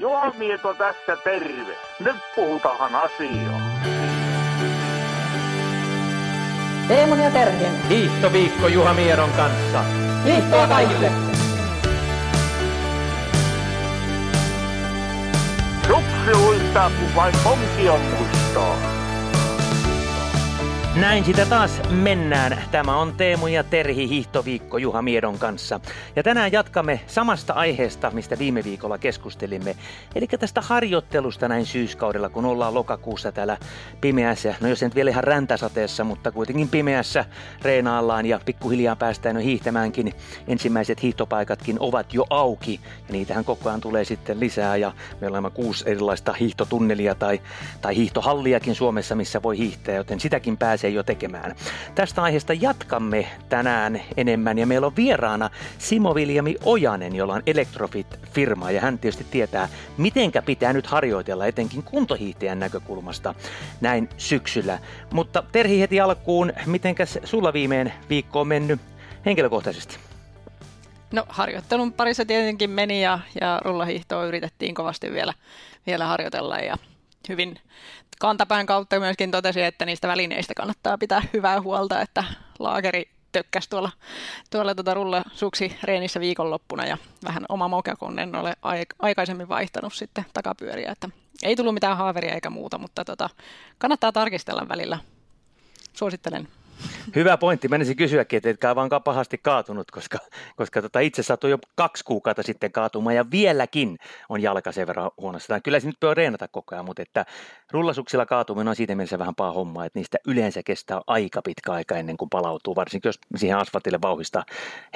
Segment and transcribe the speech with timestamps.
[0.00, 1.76] Juomieto tässä terve.
[2.00, 3.60] Nyt puhutaan asiaa.
[6.88, 7.88] Teemun ja Terhin.
[7.88, 9.82] Hiihtoviikko Juha Mieron kanssa.
[10.24, 11.12] Hiihtoa kaikille!
[15.86, 17.34] Suksi uittaa, kun vain
[17.90, 18.97] on muistaa.
[21.00, 22.58] Näin sitä taas mennään.
[22.70, 25.80] Tämä on Teemu ja Terhi hiihtoviikko Juha Miedon kanssa.
[26.16, 29.76] Ja tänään jatkamme samasta aiheesta, mistä viime viikolla keskustelimme.
[30.14, 33.56] Eli tästä harjoittelusta näin syyskaudella, kun ollaan lokakuussa täällä
[34.00, 34.54] pimeässä.
[34.60, 37.24] No jos nyt vielä ihan räntäsateessa, mutta kuitenkin pimeässä
[37.62, 40.12] reenaillaan ja pikkuhiljaa päästään jo hiihtämäänkin.
[40.48, 44.76] Ensimmäiset hiihtopaikatkin ovat jo auki ja niitähän koko ajan tulee sitten lisää.
[44.76, 47.40] Ja meillä on kuusi erilaista hiihtotunnelia tai,
[47.80, 51.54] tai hiihtohalliakin Suomessa, missä voi hiihtää, joten sitäkin pääsee pääsee jo tekemään.
[51.94, 58.70] Tästä aiheesta jatkamme tänään enemmän ja meillä on vieraana Simo Viljami Ojanen, jolla on Electrofit-firma
[58.70, 63.34] ja hän tietysti tietää, mitenkä pitää nyt harjoitella etenkin kuntohiihtäjän näkökulmasta
[63.80, 64.78] näin syksyllä.
[65.12, 68.80] Mutta Terhi heti alkuun, mitenkäs sulla viimein viikko on mennyt
[69.26, 69.98] henkilökohtaisesti?
[71.12, 75.34] No harjoittelun parissa tietenkin meni ja, ja rullahiihtoa yritettiin kovasti vielä,
[75.86, 76.76] vielä harjoitella ja
[77.28, 77.58] hyvin
[78.20, 82.24] kantapään kautta myöskin totesi, että niistä välineistä kannattaa pitää hyvää huolta, että
[82.58, 83.90] laakeri tökkäs tuolla,
[84.50, 88.56] tuolla tuota rullasuksi reenissä viikonloppuna ja vähän oma moka, kun en ole
[88.98, 91.08] aikaisemmin vaihtanut sitten takapyöriä, että
[91.42, 93.30] ei tullut mitään haaveria eikä muuta, mutta tota,
[93.78, 94.98] kannattaa tarkistella välillä.
[95.92, 96.48] Suosittelen.
[97.16, 97.68] Hyvä pointti.
[97.68, 100.18] Menisin kysyäkin, että etkä vaan pahasti kaatunut, koska,
[100.56, 105.10] koska tota itse sattui jo kaksi kuukautta sitten kaatumaan ja vieläkin on jalka sen verran
[105.20, 105.60] huonossa.
[105.60, 107.24] Kyllä se nyt voi reenata koko ajan, mutta että
[107.70, 111.96] rullasuksilla kaatuminen on siitä mielessä vähän paha homma, että niistä yleensä kestää aika pitkä aika
[111.96, 114.42] ennen kuin palautuu, varsinkin jos siihen asfaltille vauhista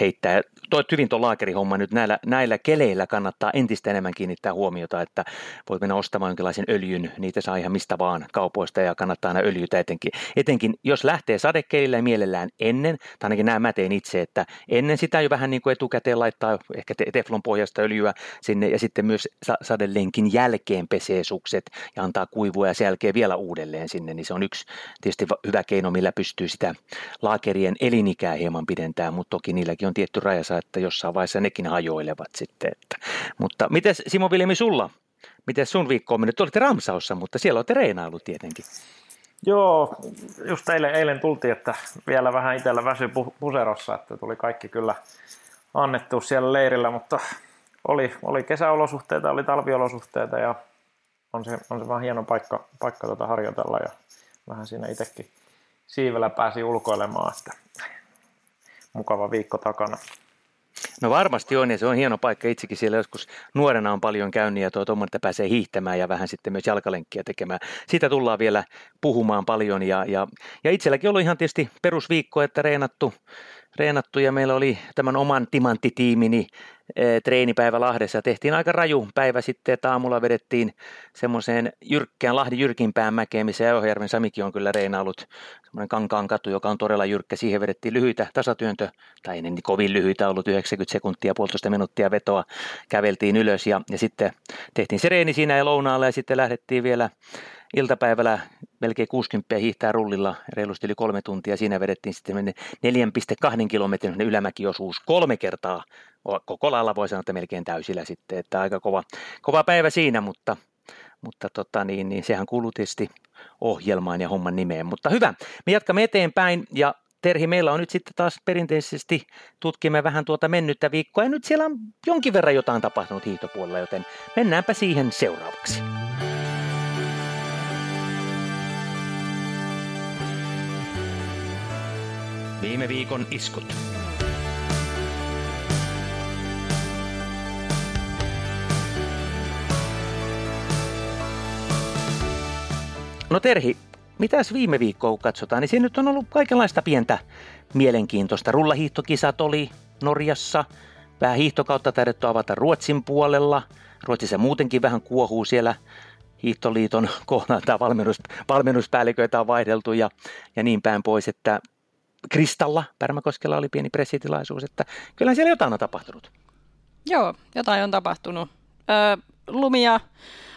[0.00, 0.40] heittää.
[0.70, 5.24] Toit hyvin tuon laakerihomma nyt näillä, näillä keleillä kannattaa entistä enemmän kiinnittää huomiota, että
[5.68, 9.78] voit mennä ostamaan jonkinlaisen öljyn, niitä saa ihan mistä vaan kaupoista ja kannattaa aina öljytä
[9.78, 10.12] etenkin.
[10.36, 11.62] Etenkin jos lähtee sade
[12.02, 15.62] keillä mielellään ennen, tai ainakin nämä mä teen itse, että ennen sitä jo vähän niin
[15.62, 18.12] kuin etukäteen laittaa ehkä teflon pohjasta öljyä
[18.42, 19.28] sinne ja sitten myös
[19.62, 21.64] sadelenkin jälkeen pesee sukset
[21.96, 24.64] ja antaa kuivua ja sen jälkeen vielä uudelleen sinne, niin se on yksi
[25.00, 26.74] tietysti hyvä keino, millä pystyy sitä
[27.22, 32.28] laakerien elinikää hieman pidentää, mutta toki niilläkin on tietty rajansa, että jossain vaiheessa nekin hajoilevat
[32.36, 32.72] sitten.
[32.72, 33.06] Että.
[33.38, 34.90] Mutta miten Simo Viljami sulla?
[35.46, 36.36] Miten sun viikko on mennyt?
[36.36, 38.64] Te olitte Ramsaussa, mutta siellä olette reinailut tietenkin.
[39.46, 39.96] Joo,
[40.44, 41.74] just eilen, eilen tultiin, että
[42.06, 43.10] vielä vähän itsellä väsy
[43.40, 44.94] puserossa, että tuli kaikki kyllä
[45.74, 47.18] annettu siellä leirillä, mutta
[47.88, 50.54] oli, oli kesäolosuhteita, oli talviolosuhteita ja
[51.32, 53.90] on se, on se vaan hieno paikka, paikka tuota harjoitella ja
[54.48, 55.30] vähän siinä itsekin
[55.86, 57.52] siivellä pääsi ulkoilemaan, että
[58.92, 59.98] mukava viikko takana.
[61.02, 64.62] No varmasti on ja se on hieno paikka itsekin siellä joskus nuorena on paljon käynyt
[64.62, 67.60] ja tuo tuommoinen, että pääsee hiihtämään ja vähän sitten myös jalkalenkkiä tekemään.
[67.88, 68.64] Siitä tullaan vielä
[69.00, 70.26] puhumaan paljon ja, ja,
[70.64, 73.14] ja itselläkin ollut ihan tietysti perusviikko, että reenattu,
[73.76, 76.46] reenattu ja meillä oli tämän oman timanttitiimini
[76.96, 78.22] e, treenipäivä Lahdessa.
[78.22, 80.74] Tehtiin aika raju päivä sitten, että aamulla vedettiin
[81.16, 85.28] semmoiseen jyrkkään Lahden jyrkimpään mäkeen, missä Jauhojärven Samikin on kyllä reenaillut,
[85.64, 88.88] semmoinen kankaan katu, joka on todella jyrkkä, siihen vedettiin lyhyitä tasatyöntö,
[89.22, 92.44] tai ei niin kovin lyhyitä ollut 90 sekuntia, puolitoista minuuttia vetoa,
[92.88, 94.32] käveltiin ylös ja, ja sitten
[94.74, 97.10] tehtiin se reeni siinä ja lounaalla ja sitten lähdettiin vielä
[97.76, 98.38] iltapäivällä
[98.80, 101.56] melkein 60 hiihtää rullilla, reilusti yli kolme tuntia.
[101.56, 102.54] Siinä vedettiin sitten
[103.56, 105.84] 4,2 kilometrin ylämäkiosuus kolme kertaa.
[106.44, 109.02] Koko lailla voi sanoa, että melkein täysillä sitten, että aika kova,
[109.42, 110.56] kova päivä siinä, mutta,
[111.20, 113.08] mutta tota niin, niin sehän kuuluu tietysti
[113.60, 114.86] ohjelmaan ja homman nimeen.
[114.86, 115.34] Mutta hyvä,
[115.66, 119.26] me jatkamme eteenpäin ja Terhi, meillä on nyt sitten taas perinteisesti
[119.60, 124.06] tutkimme vähän tuota mennyttä viikkoa ja nyt siellä on jonkin verran jotain tapahtunut hiihtopuolella, joten
[124.36, 125.82] mennäänpä siihen seuraavaksi.
[132.62, 133.74] Viime viikon iskut.
[143.30, 143.76] No Terhi,
[144.18, 147.18] mitäs viime viikkoa katsotaan, niin siinä nyt on ollut kaikenlaista pientä
[147.74, 148.52] mielenkiintoista.
[148.52, 149.70] Rullahiihtokisat oli
[150.02, 150.64] Norjassa,
[151.20, 153.62] vähän hiihtokautta täydetty avata Ruotsin puolella.
[154.04, 155.74] Ruotsissa muutenkin vähän kuohuu siellä
[156.42, 160.10] Hiihtoliiton kohdalta valmennus, valmennuspäälliköitä on vaihdeltu ja,
[160.56, 161.60] ja niin päin pois, että
[162.30, 164.84] Kristalla Pärmäkoskella oli pieni pressitilaisuus, että
[165.16, 166.30] kyllä siellä jotain on tapahtunut.
[167.06, 168.50] Joo, jotain on tapahtunut.
[168.90, 170.00] Ö, lumia,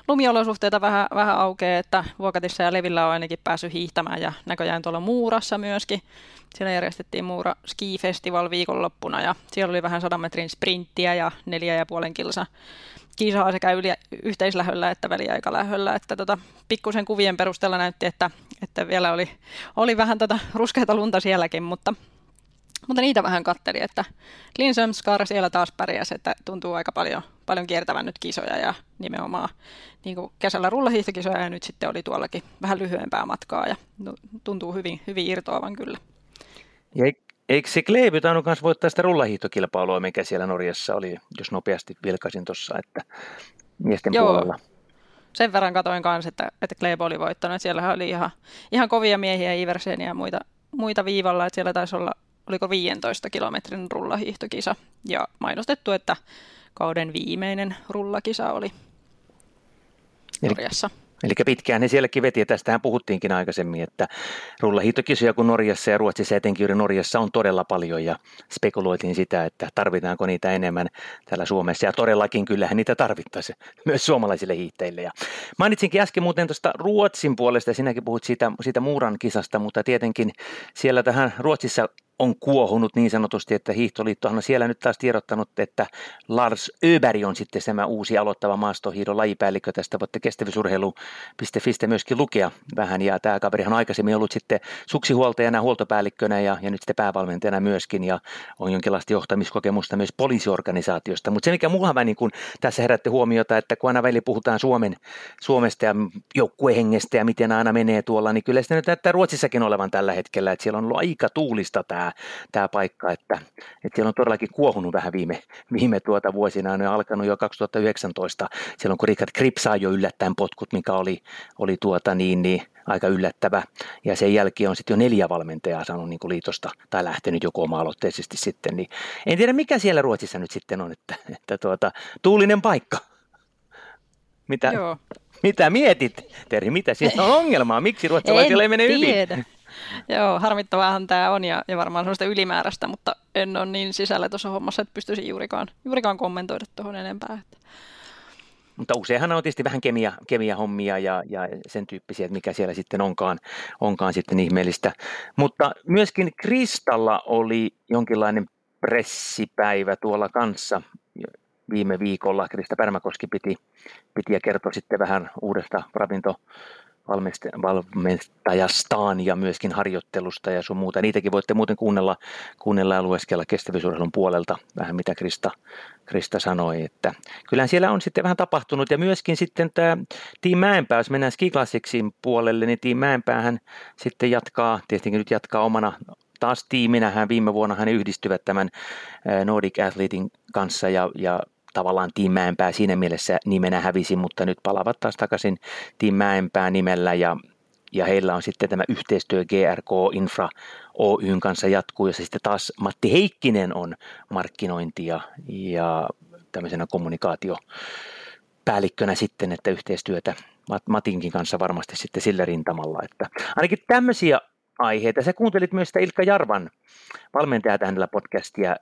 [0.08, 5.00] lumiolosuhteita vähän, vähän aukeaa, että Vuokatissa ja Levillä on ainakin päässyt hiihtämään ja näköjään tuolla
[5.00, 6.02] Muurassa myöskin.
[6.56, 11.76] Siellä järjestettiin Muura Ski Festival viikonloppuna ja siellä oli vähän 100 metrin sprinttiä ja neljä
[11.76, 12.46] ja puolen kilsa,
[13.16, 15.96] kiisaa sekä yli, yhteislähöllä että väliaikalähöllä.
[15.96, 18.32] Että tota, pikkusen kuvien perusteella näytti, että,
[18.62, 19.30] että vielä oli,
[19.76, 21.94] oli vähän tota ruskeita lunta sielläkin, mutta,
[22.88, 24.06] mutta niitä vähän katteli, että
[24.58, 29.50] Linsömskar siellä taas pärjäsi, että tuntuu aika paljon, paljon kiertävän nyt kisoja ja nimenomaan
[30.06, 33.76] niin kuin kesällä rullahiihtokisoja ja nyt sitten oli tuollakin vähän lyhyempää matkaa ja
[34.44, 35.98] tuntuu hyvin, hyvin irtoavan kyllä.
[36.96, 37.12] Ja
[37.50, 42.46] Eikö se Kleeby tainnut myös voittaa sitä rullahiihtokilpailua, mikä siellä Norjassa oli, jos nopeasti vilkaisin
[42.46, 43.02] tuossa, että
[43.78, 44.28] miesten Joo.
[44.28, 44.60] puolella?
[45.36, 47.62] Sen verran katoin kanssa, että, että Kleeby oli voittanut.
[47.62, 48.32] Siellä oli ihan,
[48.72, 50.40] ihan kovia miehiä, Iversen ja muita,
[50.72, 51.46] muita viivalla.
[51.46, 52.12] Että siellä taisi olla,
[52.48, 54.76] oliko 15 kilometrin rullahiihtokisa.
[55.08, 56.16] Ja mainostettu, että
[56.74, 58.72] kauden viimeinen rullakisa oli
[60.42, 60.90] Norjassa.
[60.94, 64.08] Eli Eli pitkään ne sielläkin veti, ja tästähän puhuttiinkin aikaisemmin, että
[64.60, 68.16] rullahiittokisoja kun Norjassa ja Ruotsissa, etenkin juuri Norjassa on todella paljon, ja
[68.54, 70.88] spekuloitiin sitä, että tarvitaanko niitä enemmän
[71.30, 73.56] täällä Suomessa, ja todellakin kyllähän niitä tarvittaisiin
[73.86, 75.02] myös suomalaisille hiihteille.
[75.02, 75.12] Ja
[75.60, 80.32] mainitsinkin äsken muuten tuosta Ruotsin puolesta, sinäkin puhut siitä, siitä Muuran kisasta, mutta tietenkin
[80.74, 81.90] siellä tähän Ruotsissa
[82.20, 85.88] on kuohunut niin sanotusti, että Hiihtoliittohan on siellä nyt taas tiedottanut, että
[86.28, 89.72] Lars Öberg on sitten tämä uusi aloittava maastohiidon lajipäällikkö.
[89.72, 93.02] Tästä voitte kestävyysurheilu.fistä myöskin lukea vähän.
[93.02, 94.60] Ja tämä kaveri on aikaisemmin ollut sitten
[94.90, 98.04] suksihuoltajana, huoltopäällikkönä ja, ja nyt sitten päävalmentajana myöskin.
[98.04, 98.20] Ja
[98.60, 101.32] on jonkinlaista johtamiskokemusta myös poliisiorganisaatiosta.
[101.32, 102.32] Mutta se, mikä muuhan niin kun
[102.62, 104.96] tässä herätti huomiota, että kun aina väli puhutaan Suomen,
[105.42, 105.96] Suomesta ja
[106.36, 110.52] joukkuehengestä ja miten aina menee tuolla, niin kyllä sitä nyt näyttää Ruotsissakin olevan tällä hetkellä,
[110.52, 112.12] että siellä on ollut aika tuulista tämä tämä,
[112.52, 113.40] tämä paikka, että,
[113.84, 115.44] että siellä on todellakin kuohunut vähän viime,
[115.74, 120.74] viime tuota vuosina, on alkanut jo 2019, silloin kun Richard Kripp sai jo yllättäen potkut,
[120.74, 121.22] mikä oli,
[121.60, 123.64] oli tuota niin, niin aika yllättävä.
[124.06, 128.38] Ja sen jälkeen on sitten jo neljä valmentajaa saanut niin liitosta tai lähtenyt joko oma-aloitteisesti
[128.38, 128.78] sitten.
[128.78, 128.90] Niin
[129.26, 131.92] en tiedä mikä siellä Ruotsissa nyt sitten on, että, että tuota,
[132.22, 132.98] tuulinen paikka.
[134.48, 134.98] Mitä, Joo.
[135.44, 136.72] mitä mietit, Terhi?
[136.72, 137.82] Mitä siellä on ongelmaa?
[137.82, 139.36] Miksi ruotsalaisilla ei mene tiedä.
[139.36, 139.55] hyvin?
[140.16, 144.50] Joo, harmittavaahan tämä on ja, ja varmaan sellaista ylimääräistä, mutta en ole niin sisällä tuossa
[144.50, 147.42] hommassa, että pystyisin juurikaan, juurikaan kommentoida tuohon enempää.
[148.78, 153.02] Mutta useinhan on tietysti vähän kemia, kemia-hommia ja, ja sen tyyppisiä, että mikä siellä sitten
[153.02, 153.40] onkaan,
[153.82, 154.92] onkaan sitten ihmeellistä.
[155.36, 158.46] Mutta myöskin Kristalla oli jonkinlainen
[158.82, 160.82] pressipäivä tuolla kanssa
[161.70, 162.48] viime viikolla.
[162.48, 163.56] Krista Pärmäkoski piti,
[164.14, 166.36] piti ja kertoi sitten vähän uudesta ravinto,
[167.08, 171.02] valmentajastaan ja myöskin harjoittelusta ja sun muuta.
[171.02, 172.16] Niitäkin voitte muuten kuunnella,
[172.60, 175.52] kuunnella ja lueskella kestävyysurheilun puolelta vähän mitä Krista,
[176.06, 176.82] Krista sanoi.
[176.82, 177.14] Että
[177.50, 179.98] kyllähän siellä on sitten vähän tapahtunut ja myöskin sitten tämä
[180.42, 183.60] Team Mäenpää, jos mennään Ski Classicsin puolelle, niin Team Mäenpäähän
[183.98, 185.94] sitten jatkaa, tietenkin nyt jatkaa omana
[186.40, 187.12] taas tiiminä.
[187.12, 188.70] Hän viime vuonna hän yhdistyvät tämän
[189.46, 191.40] Nordic Athletein kanssa ja, ja
[191.76, 195.58] tavallaan Team Mäenpää siinä mielessä nimenä hävisi, mutta nyt palavat taas takaisin
[195.98, 197.38] Team Mäenpää nimellä ja,
[197.92, 200.50] ja heillä on sitten tämä yhteistyö GRK Infra
[200.94, 203.94] Oyn kanssa jatkuu, jossa sitten taas Matti Heikkinen on
[204.30, 206.10] markkinointia ja
[206.52, 207.58] tämmöisenä kommunikaatio
[208.66, 210.36] päällikkönä sitten, että yhteistyötä
[210.90, 213.00] Matinkin kanssa varmasti sitten sillä rintamalla.
[213.04, 214.40] Että ainakin tämmöisiä
[214.80, 215.22] aiheita.
[215.22, 216.70] Sä kuuntelit myös sitä Ilkka Jarvan
[217.34, 218.76] valmentajaa hänellä podcastia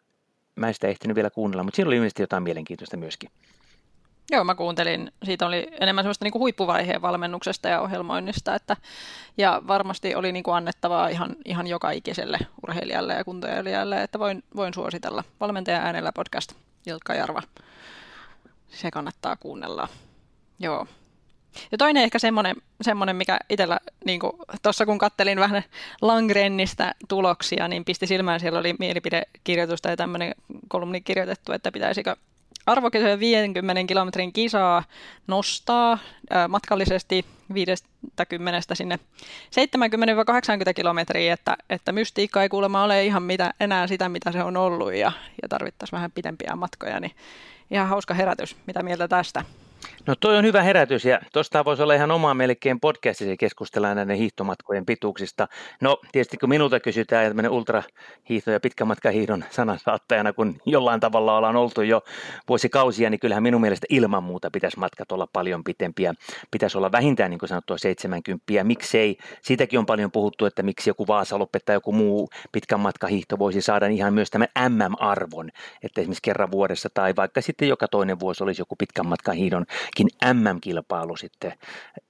[0.56, 3.30] mä en sitä ehtinyt vielä kuunnella, mutta siinä oli ilmeisesti jotain mielenkiintoista myöskin.
[4.32, 5.12] Joo, mä kuuntelin.
[5.24, 8.78] Siitä oli enemmän sellaista niin kuin huippuvaiheen valmennuksesta ja ohjelmoinnista, että,
[9.38, 14.44] ja varmasti oli niin kuin annettavaa ihan, ihan joka ikiselle urheilijalle ja kuntoilijalle, että voin,
[14.56, 15.24] voin suositella.
[15.40, 16.54] Valmentaja äänellä podcast
[16.88, 17.42] Ilkka Jarva.
[18.68, 19.88] Se kannattaa kuunnella.
[20.60, 20.88] Joo.
[21.72, 24.20] Ja toinen ehkä semmoinen, semmoinen mikä itsellä, niin
[24.62, 25.64] tuossa kun kattelin vähän
[26.02, 30.36] Langrennistä tuloksia, niin pisti silmään, siellä oli mielipidekirjoitus tai tämmöinen
[30.68, 32.16] kolumni kirjoitettu, että pitäisikö
[32.66, 34.84] arvokisojen 50 kilometrin kisaa
[35.28, 35.98] nostaa
[36.30, 43.88] ää, matkallisesti 50 sinne 70-80 kilometriä, että, että mystiikka ei kuulemma ole ihan mitä, enää
[43.88, 47.12] sitä, mitä se on ollut ja, ja tarvittaisiin vähän pidempiä matkoja, niin
[47.72, 48.56] ihan hauska herätys.
[48.68, 49.46] Mitä mieltä tästä?
[50.08, 54.18] No toi on hyvä herätys ja tuosta voisi olla ihan omaa melkein podcastissa keskustellaan näiden
[54.18, 55.48] hiihtomatkojen pituuksista.
[55.82, 61.82] No tietysti kun minulta kysytään tämmöinen ultrahiihto ja pitkämatkahiihdon sanansaattajana, kun jollain tavalla ollaan oltu
[61.82, 62.02] jo
[62.50, 66.14] vuosikausia, niin kyllähän minun mielestä ilman muuta pitäisi matkat olla paljon pitempiä.
[66.52, 68.44] Pitäisi olla vähintään niin kuin sanottua 70.
[68.64, 69.18] Miksei?
[69.42, 73.88] Siitäkin on paljon puhuttu, että miksi joku Vaasaloppe tai joku muu pitkän matkahiihto voisi saada
[73.88, 75.50] ihan myös tämän MM-arvon,
[75.84, 80.08] että esimerkiksi kerran vuodessa tai vaikka sitten joka toinen vuosi olisi joku pitkän matkahiihdon myöskin
[80.34, 81.54] MM-kilpailu sitten,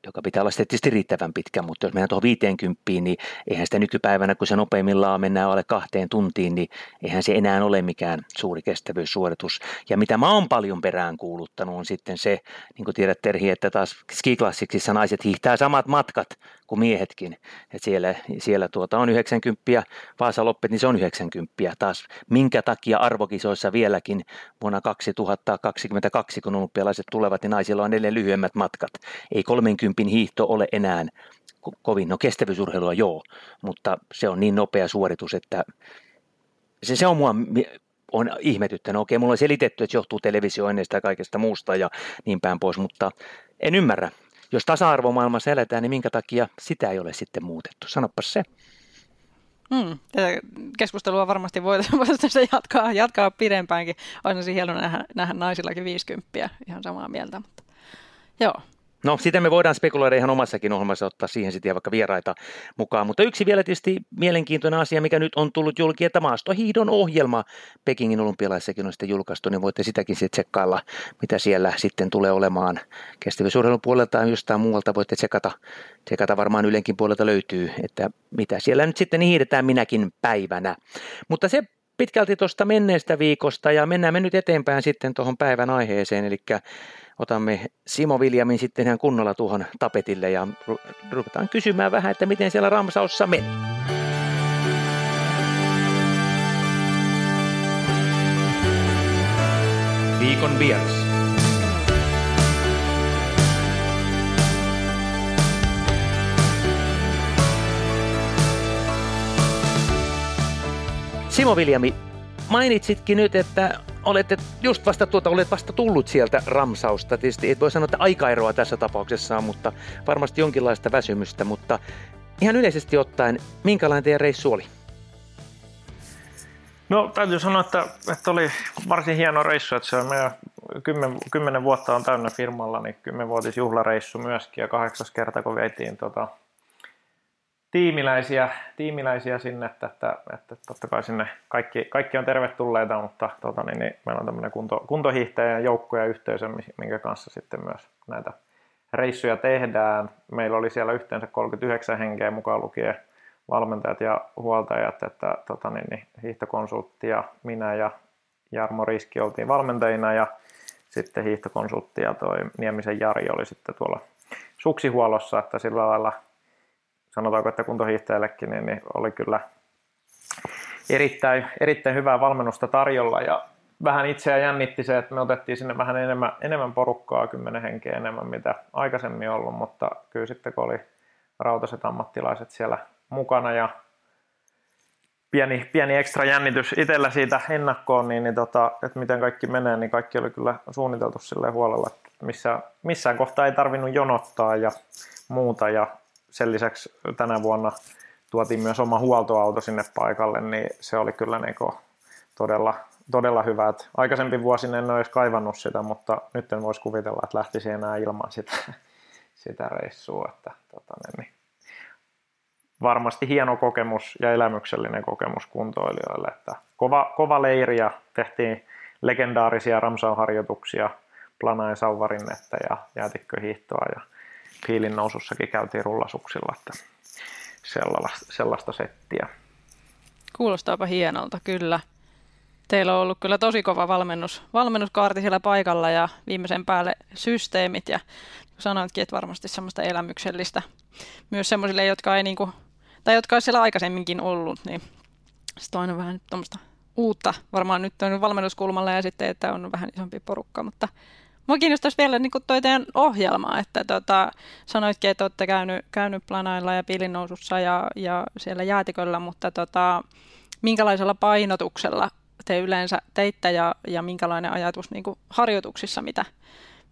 [0.05, 3.17] joka pitää olla tietysti riittävän pitkä, mutta jos mennään tuohon 50, niin
[3.47, 6.67] eihän sitä nykypäivänä, kun se nopeimmillaan mennään alle kahteen tuntiin, niin
[7.03, 9.59] eihän se enää ole mikään suuri kestävyyssuoritus.
[9.89, 12.39] Ja mitä mä oon paljon perään kuuluttanut on sitten se,
[12.77, 16.27] niin kuin tiedät Terhi, että taas skiklassiksissa naiset hiihtää samat matkat
[16.67, 17.37] kuin miehetkin.
[17.73, 19.83] Et siellä siellä tuota on 90,
[20.19, 22.05] Vaasa Loppet, niin se on 90 taas.
[22.29, 24.21] Minkä takia arvokisoissa vieläkin
[24.61, 28.91] vuonna 2022, kun olympialaiset tulevat, niin naisilla on edelleen lyhyemmät matkat.
[29.31, 31.05] Ei 30 hiihto ole enää
[31.69, 33.23] ko- kovin, no kestävyysurheilua joo,
[33.61, 35.63] mutta se on niin nopea suoritus, että
[36.83, 37.35] se, se on mua
[38.11, 38.99] on ihmetyttänyt.
[38.99, 41.89] Okei, mulla on selitetty, että se johtuu televisioinneista ja kaikesta muusta ja
[42.25, 43.11] niin päin pois, mutta
[43.59, 44.11] en ymmärrä.
[44.51, 47.87] Jos tasa-arvomaailmassa eletään, niin minkä takia sitä ei ole sitten muutettu?
[47.87, 48.43] Sanopas se.
[49.73, 50.27] Hmm, tätä
[50.77, 53.95] keskustelua varmasti voitaisiin jatkaa, jatkaa pidempäänkin.
[54.23, 57.39] Olisi hienoa nähdä, nähdä naisillakin 50, ihan samaa mieltä.
[57.39, 57.63] Mutta,
[58.39, 58.53] joo,
[59.03, 62.35] No, sitä me voidaan spekuloida ihan omassakin ohjelmassa, ottaa siihen sitten vaikka vieraita
[62.77, 63.07] mukaan.
[63.07, 67.43] Mutta yksi vielä tietysti mielenkiintoinen asia, mikä nyt on tullut julki, että maastohiidon ohjelma
[67.85, 70.81] Pekingin olympialaissakin on sitten julkaistu, niin voitte sitäkin sitten tsekkailla,
[71.21, 72.79] mitä siellä sitten tulee olemaan.
[73.19, 75.51] Kestävyysurheilun puolelta ja jostain muualta voitte tsekata,
[76.05, 80.75] tsekata varmaan Ylenkin puolelta löytyy, että mitä siellä nyt sitten hiidetään minäkin päivänä.
[81.29, 81.63] Mutta se
[81.97, 86.37] pitkälti tuosta menneestä viikosta ja mennään me nyt eteenpäin sitten tuohon päivän aiheeseen, eli
[87.19, 90.47] otamme Simo Viljamin sitten ihan kunnolla tuohon tapetille ja
[91.11, 93.47] ruvetaan kysymään vähän, että miten siellä Ramsaussa meni.
[100.19, 101.03] Viikon vieras.
[111.29, 111.93] Simo Viljami,
[112.49, 117.17] mainitsitkin nyt, että olette just vasta tuota, olet vasta tullut sieltä Ramsausta.
[117.17, 119.71] Tietysti et voi sanoa, että aikaeroa tässä tapauksessa on, mutta
[120.07, 121.43] varmasti jonkinlaista väsymystä.
[121.43, 121.79] Mutta
[122.41, 124.65] ihan yleisesti ottaen, minkälainen teidän reissu oli?
[126.89, 128.51] No täytyy sanoa, että, että oli
[128.89, 130.31] varsin hieno reissu, että se on meidän
[130.83, 136.27] kymmen, kymmenen vuotta on täynnä firmalla, niin kymmenvuotisjuhlareissu myöskin ja kahdeksas kerta, kun veitiin tota,
[137.73, 143.63] tiimiläisiä, tiimiläisiä sinne, että, että, että totta kai sinne kaikki, kaikki on tervetulleita, mutta tota,
[143.63, 148.33] niin, niin, meillä on tämmöinen kunto, kuntohiihtäjän joukko ja yhteisö, minkä kanssa sitten myös näitä
[148.93, 150.09] reissuja tehdään.
[150.31, 152.95] Meillä oli siellä yhteensä 39 henkeä mukaan lukien
[153.51, 157.91] valmentajat ja huoltajat, että tota, niin, niin, hiihtokonsultti ja minä ja
[158.51, 160.27] Jarmo Riski oltiin valmentajina ja
[160.89, 163.99] sitten hiihtokonsultti ja toi Niemisen Jari oli sitten tuolla
[164.57, 166.13] suksihuollossa, että sillä lailla
[167.13, 169.39] sanotaanko, että kuntohiihtäjällekin niin, niin oli kyllä
[170.89, 173.21] erittäin, erittäin hyvää valmennusta tarjolla.
[173.21, 173.45] Ja
[173.83, 178.27] vähän itseä jännitti se, että me otettiin sinne vähän enemmän, enemmän porukkaa, kymmenen henkeä enemmän
[178.27, 180.79] mitä aikaisemmin ollut, mutta kyllä sitten kun oli
[181.39, 182.77] rautaset ammattilaiset siellä
[183.09, 183.69] mukana ja
[185.31, 189.91] pieni, pieni ekstra jännitys itsellä siitä ennakkoon, niin, niin tota, että miten kaikki menee, niin
[189.91, 194.71] kaikki oli kyllä suunniteltu sille huolella, että missä, missään kohtaa ei tarvinnut jonottaa ja
[195.27, 195.69] muuta.
[195.69, 195.87] Ja
[196.33, 197.71] sen lisäksi tänä vuonna
[198.31, 201.55] tuotiin myös oma huoltoauto sinne paikalle, niin se oli kyllä niin
[202.35, 202.73] todella,
[203.11, 203.69] todella hyvä.
[203.69, 207.97] Että aikaisempi vuosi en edes kaivannut sitä, mutta nyt en voisi kuvitella, että lähtisi enää
[207.97, 208.51] ilman sitä,
[209.43, 210.31] sitä reissua.
[210.37, 211.31] Että, tota, niin,
[212.81, 216.27] varmasti hieno kokemus ja elämyksellinen kokemus kuntoilijoille.
[216.27, 218.65] Että kova, kova leiri ja tehtiin
[219.01, 220.89] legendaarisia Ramsau-harjoituksia,
[221.39, 224.01] Planain sauvarinnetta ja jäätikköhiihtoa ja
[224.65, 226.83] Kiilin nousussakin käytiin rullasuksilla, että
[227.63, 229.27] sellaista, sellaista settiä.
[230.37, 231.79] Kuulostaapa hienolta, kyllä.
[232.67, 237.99] Teillä on ollut kyllä tosi kova valmennus, valmennuskaarti siellä paikalla ja viimeisen päälle systeemit ja
[238.57, 240.61] sanoitkin, että varmasti semmoista elämyksellistä
[241.29, 242.49] myös semmoisille, jotka ei niinku,
[243.03, 244.81] tai jotka siellä aikaisemminkin ollut, niin
[245.59, 246.59] sitten on aina vähän tuommoista
[246.95, 250.87] uutta, varmaan nyt on valmennuskulmalla ja sitten, että on vähän isompi porukka, mutta
[251.47, 254.31] Mua kiinnostaisi vielä niin toi teidän ohjelma, että tota,
[254.65, 260.03] sanoitkin, että olette käynyt, käynyt planailla ja piilinnousussa ja, ja siellä jäätiköllä, mutta tota,
[260.61, 262.09] minkälaisella painotuksella
[262.45, 266.25] te yleensä teitte ja, ja minkälainen ajatus niin kuin harjoituksissa, mitä,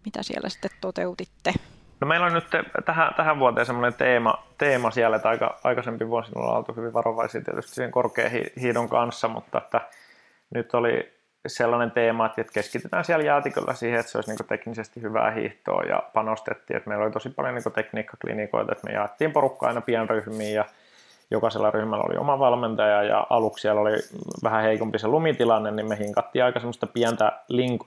[0.04, 1.52] mitä siellä sitten toteutitte?
[2.00, 2.44] No meillä on nyt
[2.84, 7.40] tähän, tähän vuoteen semmoinen teema, teema siellä, että aika, aikaisempi vuosina ollaan oltu hyvin varovaisia
[7.40, 8.30] tietysti sen korkean
[8.60, 9.80] hiidon kanssa, mutta että
[10.54, 15.30] nyt oli sellainen teema, että keskitytään siellä jäätiköllä siihen, että se olisi niin teknisesti hyvää
[15.30, 19.80] hiihtoa ja panostettiin, että meillä oli tosi paljon niin tekniikkaklinikoita, että me jaettiin porukkaa aina
[19.80, 20.64] pienryhmiin ja
[21.30, 23.92] jokaisella ryhmällä oli oma valmentaja ja aluksi siellä oli
[24.42, 27.82] vähän heikompi se lumitilanne, niin me hinkattiin aika semmoista pientä link,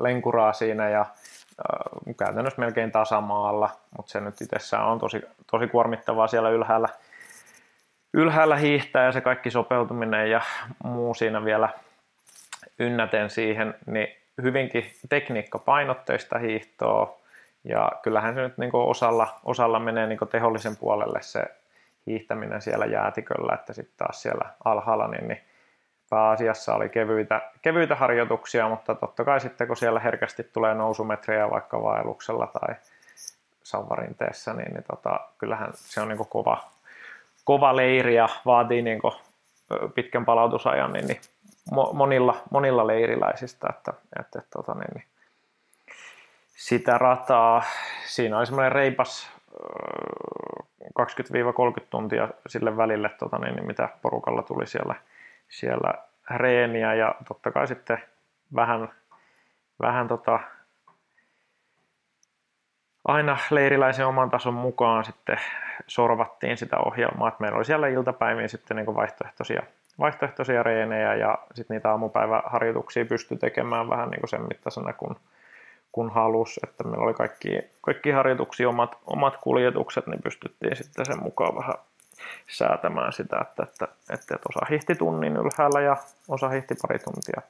[0.00, 6.26] lenkuraa siinä ja äh, käytännössä melkein tasamaalla, mutta se nyt itsessään on tosi, tosi kuormittavaa
[6.26, 6.88] siellä ylhäällä,
[8.14, 10.40] ylhäällä hiihtää ja se kaikki sopeutuminen ja
[10.84, 11.68] muu siinä vielä
[12.80, 14.08] ynnäten siihen, niin
[14.42, 17.20] hyvinkin tekniikkapainotteista hiihtoa.
[17.64, 21.44] Ja kyllähän se nyt niin osalla, osalla menee niin tehollisen puolelle se
[22.06, 25.40] hiihtäminen siellä jäätiköllä, että sitten taas siellä alhaalla niin, niin
[26.10, 31.82] pääasiassa oli kevyitä, kevyitä harjoituksia, mutta totta kai sitten kun siellä herkästi tulee nousumetrejä vaikka
[31.82, 32.74] vaelluksella tai
[33.62, 36.64] sauvarinteessa, niin, niin tota, kyllähän se on niin kova,
[37.44, 39.00] kova leiri ja vaatii niin
[39.94, 41.20] pitkän palautusajan niin, niin
[41.92, 45.04] monilla, monilla leiriläisistä, että, että, tota, niin, niin,
[46.56, 47.62] sitä rataa,
[48.06, 49.30] siinä oli semmoinen reipas
[50.84, 54.94] 20-30 tuntia sille välille, tota, niin, niin, mitä porukalla tuli siellä–
[55.50, 55.94] siellä
[56.30, 58.02] reeniä ja totta kai sitten
[58.54, 58.88] vähän,
[59.80, 60.40] vähän tota,
[63.04, 65.40] aina leiriläisen oman tason mukaan sitten
[65.86, 69.62] sorvattiin sitä ohjelmaa, että meillä oli siellä iltapäiviin sitten niin vaihtoehtoisia,
[70.00, 75.16] vaihtoehtoisia reenejä ja sitten niitä aamupäiväharjoituksia pystyi tekemään vähän niin kuin sen mittaisena kun,
[75.92, 81.22] kun halus, että meillä oli kaikki, kaikki harjoituksia omat, omat kuljetukset, niin pystyttiin sitten sen
[81.22, 81.74] mukaan vähän
[82.50, 85.96] säätämään sitä, että, että, että, että osa hihti tunnin ylhäällä ja
[86.28, 87.42] osa hihti pari tuntia.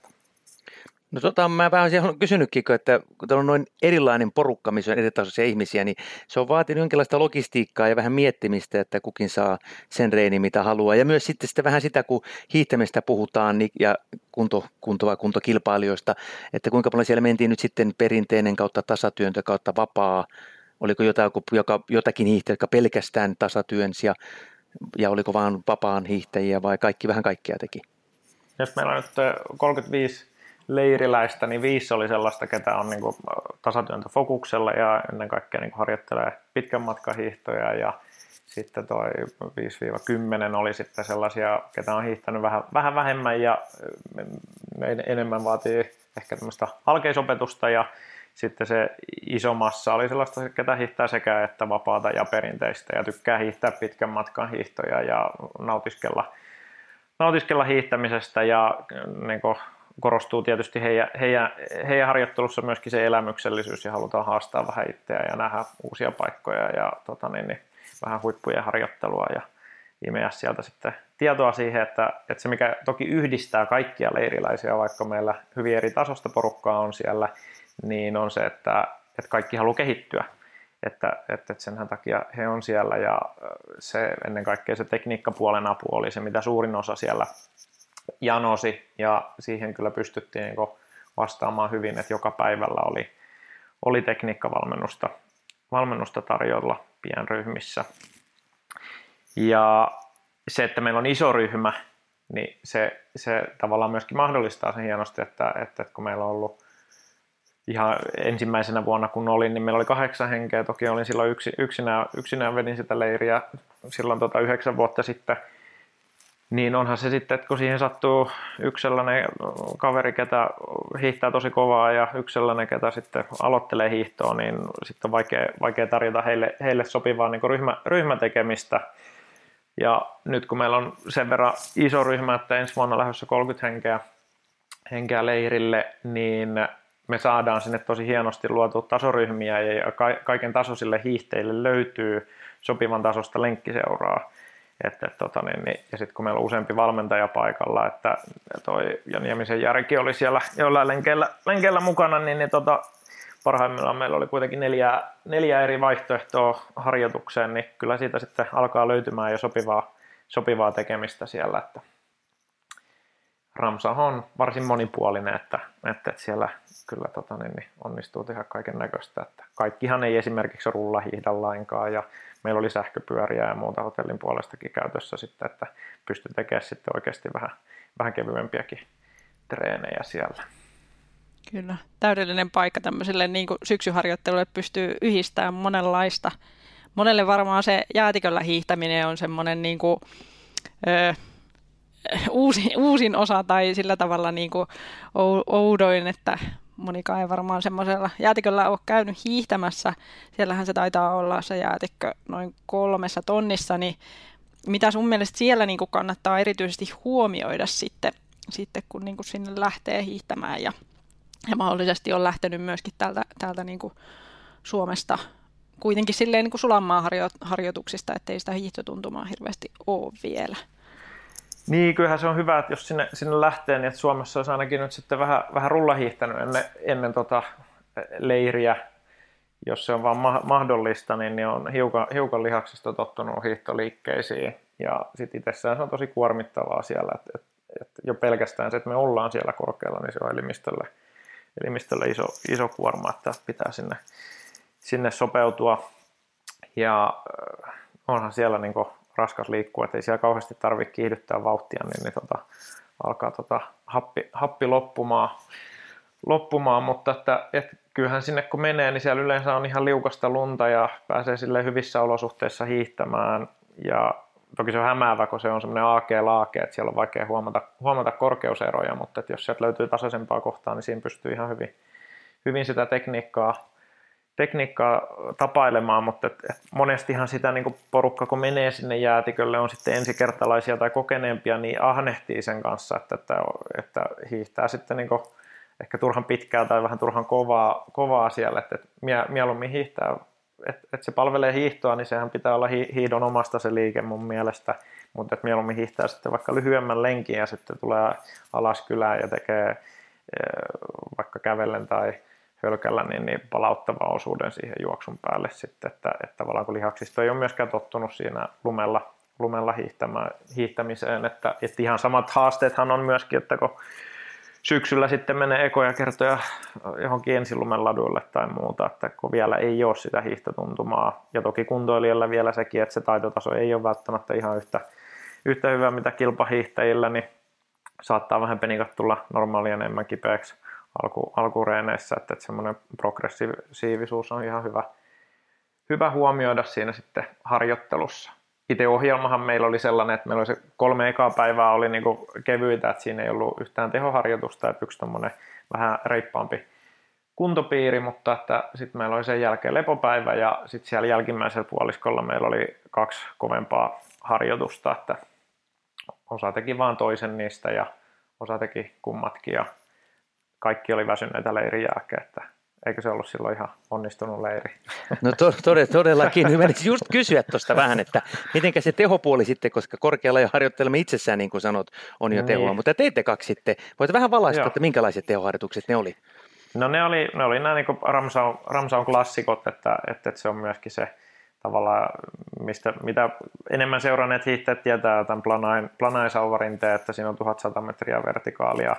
[1.11, 5.11] No tota, mä vähän olisin kysynytkin, että kun on noin erilainen porukka, missä on eri
[5.11, 5.97] tasoisia ihmisiä, niin
[6.29, 10.95] se on vaatinut jonkinlaista logistiikkaa ja vähän miettimistä, että kukin saa sen reini, mitä haluaa.
[10.95, 12.23] Ja myös sitten, sitten vähän sitä, kun
[12.55, 13.95] hiihtämistä puhutaan niin, ja
[14.33, 16.15] kunto, kunto kuntokilpailijoista,
[16.53, 20.27] että kuinka paljon siellä mentiin nyt sitten perinteinen kautta tasatyöntö kautta vapaa,
[20.81, 24.15] oliko jotain, joka, jotakin hiihtäjä, jotka pelkästään tasatyönsi ja
[24.99, 27.81] ja oliko vaan vapaan hiihtäjiä vai kaikki vähän kaikkea teki?
[28.59, 30.30] Jos meillä on nyt 35
[30.71, 33.01] leiriläistä, niin viisi oli sellaista, ketä on niin
[33.63, 37.93] tasatyöntä fokuksella ja ennen kaikkea niin harjoittelee pitkän matkan hiihtoja ja
[38.47, 39.11] sitten toi
[40.53, 43.59] 5-10 oli sitten sellaisia, ketä on hiihtänyt vähän, vähän vähemmän ja
[45.07, 45.79] enemmän vaatii
[46.17, 47.85] ehkä tämmöistä alkeisopetusta ja
[48.35, 48.91] sitten se
[49.27, 54.09] iso massa oli sellaista, ketä hiihtää sekä että vapaata ja perinteistä ja tykkää hiihtää pitkän
[54.09, 56.33] matkan hiihtoja ja nautiskella,
[57.19, 58.81] nautiskella hiihtämisestä ja
[59.27, 59.57] niin kuin
[60.01, 61.53] korostuu tietysti heidän, heidän,
[61.89, 66.93] heidän harjoittelussa myöskin se elämyksellisyys ja halutaan haastaa vähän itseä ja nähdä uusia paikkoja ja
[67.07, 67.61] tota niin, niin,
[68.05, 69.41] vähän huippujen harjoittelua ja
[70.09, 75.35] imeä sieltä sitten tietoa siihen, että, että se mikä toki yhdistää kaikkia leiriläisiä, vaikka meillä
[75.57, 77.29] hyvin eri tasosta porukkaa on siellä,
[77.83, 78.85] niin on se, että,
[79.19, 80.25] että kaikki haluaa kehittyä.
[80.87, 83.21] Että, että, senhän takia he on siellä ja
[83.79, 87.27] se ennen kaikkea se tekniikkapuolen apu oli se, mitä suurin osa siellä
[88.21, 90.69] janosi ja siihen kyllä pystyttiin niin
[91.17, 93.11] vastaamaan hyvin, että joka päivällä oli,
[93.85, 95.09] oli tekniikkavalmennusta
[95.71, 97.85] valmennusta tarjolla pienryhmissä.
[99.37, 99.91] Ja
[100.49, 101.73] se, että meillä on iso ryhmä,
[102.33, 106.65] niin se, se tavallaan myöskin mahdollistaa sen hienosti, että, että, kun meillä on ollut
[107.69, 110.65] ihan ensimmäisenä vuonna kun olin, niin meillä oli kahdeksan henkeä.
[110.65, 113.43] Toki olin silloin yksi, yksinään, yksinään vedin sitä leiriä
[113.89, 115.37] silloin tota yhdeksän vuotta sitten.
[116.51, 119.25] Niin onhan se sitten, että kun siihen sattuu yksi sellainen
[119.79, 120.51] kaveri, ketä
[121.01, 125.87] hiihtää tosi kovaa ja yksi sellainen, ketä sitten aloittelee hiihtoa, niin sitten on vaikea, vaikea
[125.87, 128.81] tarjota heille, heille sopivaa niin ryhmä, ryhmätekemistä.
[129.81, 134.01] Ja nyt kun meillä on sen verran iso ryhmä, että ensi vuonna lähdössä 30 henkeä,
[134.91, 136.49] henkeä leirille, niin
[137.09, 139.93] me saadaan sinne tosi hienosti luotu tasoryhmiä ja
[140.25, 142.29] kaiken tasoisille hiihteille löytyy
[142.61, 144.31] sopivan tasosta lenkkiseuraa.
[144.85, 148.17] Että, tota, niin, niin, ja sitten kun meillä on useampi valmentaja paikalla, että
[148.65, 152.83] toi Jan Jämisen Järki oli siellä jollain lenkeillä, lenkeillä mukana, niin, niin tota,
[153.45, 159.33] parhaimmillaan meillä oli kuitenkin neljä, neljä eri vaihtoehtoa harjoitukseen, niin kyllä siitä sitten alkaa löytymään
[159.33, 159.95] jo sopivaa,
[160.29, 161.59] sopivaa tekemistä siellä.
[161.59, 161.81] Että
[163.57, 165.59] Ramsa on varsin monipuolinen, että,
[165.91, 166.49] että, siellä
[166.89, 169.23] kyllä tota, niin, niin onnistuu tehdä kaiken näköistä.
[169.23, 172.03] Että kaikkihan ei esimerkiksi rulla hiihda lainkaan ja
[172.45, 175.67] meillä oli sähköpyöriä ja muuta hotellin puolestakin käytössä sitten, että
[176.07, 177.51] pystyi tekemään sitten oikeasti vähän,
[177.99, 178.79] vähän kevyempiäkin
[179.49, 180.45] treenejä siellä.
[181.51, 186.31] Kyllä, täydellinen paikka tämmöiselle niin kuin syksyharjoittelulle pystyy yhdistämään monenlaista.
[186.95, 190.01] Monelle varmaan se jäätiköllä hiihtäminen on semmoinen niin kuin,
[190.87, 191.15] ö,
[192.31, 194.67] uusi, uusin osa tai sillä tavalla niin kuin
[195.47, 196.39] oudoin, että
[196.77, 199.95] monikaan ei varmaan semmoisella jäätiköllä ole käynyt hiihtämässä.
[200.37, 203.95] Siellähän se taitaa olla se jäätikkö noin kolmessa tonnissa, niin
[204.67, 208.13] mitä sun mielestä siellä niin kuin kannattaa erityisesti huomioida sitten,
[208.51, 210.73] sitten kun niin kuin sinne lähtee hiihtämään ja
[211.49, 213.93] ja mahdollisesti on lähtenyt myöskin täältä, täältä niin kuin
[214.63, 215.19] Suomesta
[215.81, 217.09] kuitenkin silleen niin kuin sulanmaa
[217.41, 220.57] harjoituksista, ettei sitä hiihtotuntumaa hirveästi ole vielä.
[221.71, 224.81] Niin, kyllähän se on hyvä, että jos sinne, sinne lähtee, niin että Suomessa olisi ainakin
[224.81, 227.43] nyt sitten vähän, vähän rullahiihtänyt ennen, ennen tota
[228.19, 228.77] leiriä,
[229.67, 234.57] jos se on vaan ma- mahdollista, niin, niin on hiukan, hiukan lihaksista tottunut hiihtoliikkeisiin.
[234.79, 237.49] Ja sitten itsessään se on tosi kuormittavaa siellä, että, että,
[237.81, 240.89] että jo pelkästään se, että me ollaan siellä korkealla, niin se on elimistölle,
[241.63, 243.97] elimistölle iso, iso kuorma, että pitää sinne,
[244.81, 245.91] sinne sopeutua.
[246.77, 247.23] Ja
[247.67, 247.75] äh,
[248.09, 248.75] onhan siellä niin
[249.17, 252.39] raskas liikkua, että ei siellä kauheasti tarvitse kiihdyttää vauhtia, niin, niin tota,
[253.05, 255.29] alkaa tota, happi, happi loppumaan,
[256.27, 260.69] loppumaan, mutta että, että kyllähän sinne kun menee, niin siellä yleensä on ihan liukasta lunta
[260.69, 263.49] ja pääsee sille hyvissä olosuhteissa hiihtämään.
[263.85, 264.15] Ja
[264.57, 268.11] toki se on hämäävä, kun se on semmoinen aake-laake, että siellä on vaikea huomata, huomata
[268.11, 271.75] korkeuseroja, mutta että jos sieltä löytyy tasaisempaa kohtaa, niin siinä pystyy ihan hyvin,
[272.47, 273.70] hyvin sitä tekniikkaa,
[274.41, 275.03] tekniikkaa
[275.39, 280.77] tapailemaan, mutta et, et monestihan sitä niin porukka, kun menee sinne jäätikölle, on sitten ensikertalaisia
[280.77, 283.35] tai kokeneempia, niin ahnehtii sen kanssa, että, että,
[283.79, 285.09] että hiihtää sitten niin
[285.81, 288.89] ehkä turhan pitkää tai vähän turhan kovaa, kovaa siellä, että, että
[289.29, 290.17] mieluummin hiihtää,
[290.69, 294.75] että, että se palvelee hiihtoa, niin sehän pitää olla hiidon omasta se liike mun mielestä,
[295.13, 298.13] mutta että mieluummin hiihtää sitten vaikka lyhyemmän lenkin ja sitten tulee
[298.53, 299.77] alas kylään ja tekee eh,
[301.19, 302.15] vaikka kävellen tai
[302.63, 307.31] hölkällä niin, niin palauttava osuuden siihen juoksun päälle sitten, että, että tavallaan kun lihaksisto ei
[307.31, 309.75] ole myöskään tottunut siinä lumella, lumella
[310.57, 313.71] hiihtämiseen, että, että ihan samat haasteethan on myöskin, että kun
[314.63, 316.39] syksyllä sitten menee ekoja kertoja
[317.03, 321.27] johonkin ensilumen laduille tai muuta, että kun vielä ei ole sitä hiihtotuntumaa.
[321.35, 324.81] Ja toki kuntoilijalla vielä sekin, että se taitotaso ei ole välttämättä ihan yhtä,
[325.45, 327.25] yhtä hyvä mitä kilpahiihtäjillä, niin
[328.03, 330.55] saattaa vähän penikat tulla normaalia enemmän kipeäksi
[331.03, 334.83] alku, alkureeneissä, että, että semmoinen progressiivisuus on ihan hyvä,
[335.91, 338.33] hyvä huomioida siinä sitten harjoittelussa.
[338.69, 342.05] Itse ohjelmahan meillä oli sellainen, että meillä oli se kolme ekaa päivää oli niin
[342.45, 345.31] kevyitä, että siinä ei ollut yhtään tehoharjoitusta, että yksi tommonen
[345.73, 346.65] vähän reippaampi
[347.37, 352.49] kuntopiiri, mutta että sitten meillä oli sen jälkeen lepopäivä ja sitten siellä jälkimmäisellä puoliskolla meillä
[352.49, 355.15] oli kaksi kovempaa harjoitusta, että
[356.31, 357.87] osa teki vaan toisen niistä ja
[358.41, 359.67] osa teki kummatkin ja
[360.61, 362.41] kaikki oli väsyneitä leirin jälkeen, että
[362.87, 364.75] Eikö se ollut silloin ihan onnistunut leiri?
[365.23, 365.53] No to,
[365.93, 366.51] todellakin.
[366.51, 368.23] Hyvä just kysyä tuosta vähän, että
[368.55, 371.87] miten se tehopuoli sitten, koska korkealla ja harjoittelemme itsessään, niin kuin sanot,
[372.21, 372.77] on jo tehoa, niin.
[372.77, 373.77] mutta teitte kaksi sitten.
[373.99, 376.17] Voit vähän valaista, että minkälaiset tehoharjoitukset ne oli?
[376.75, 380.57] No ne oli, ne oli nämä niin Ramsaun, Ramsaun klassikot, että, että, että, se on
[380.57, 381.09] myöskin se
[381.63, 382.09] tavallaan,
[382.61, 383.31] mistä, mitä
[383.71, 388.97] enemmän seuranneet hiihtäjät tietää tämän planain, planaisauvarinteen, että siinä on 1100 metriä vertikaalia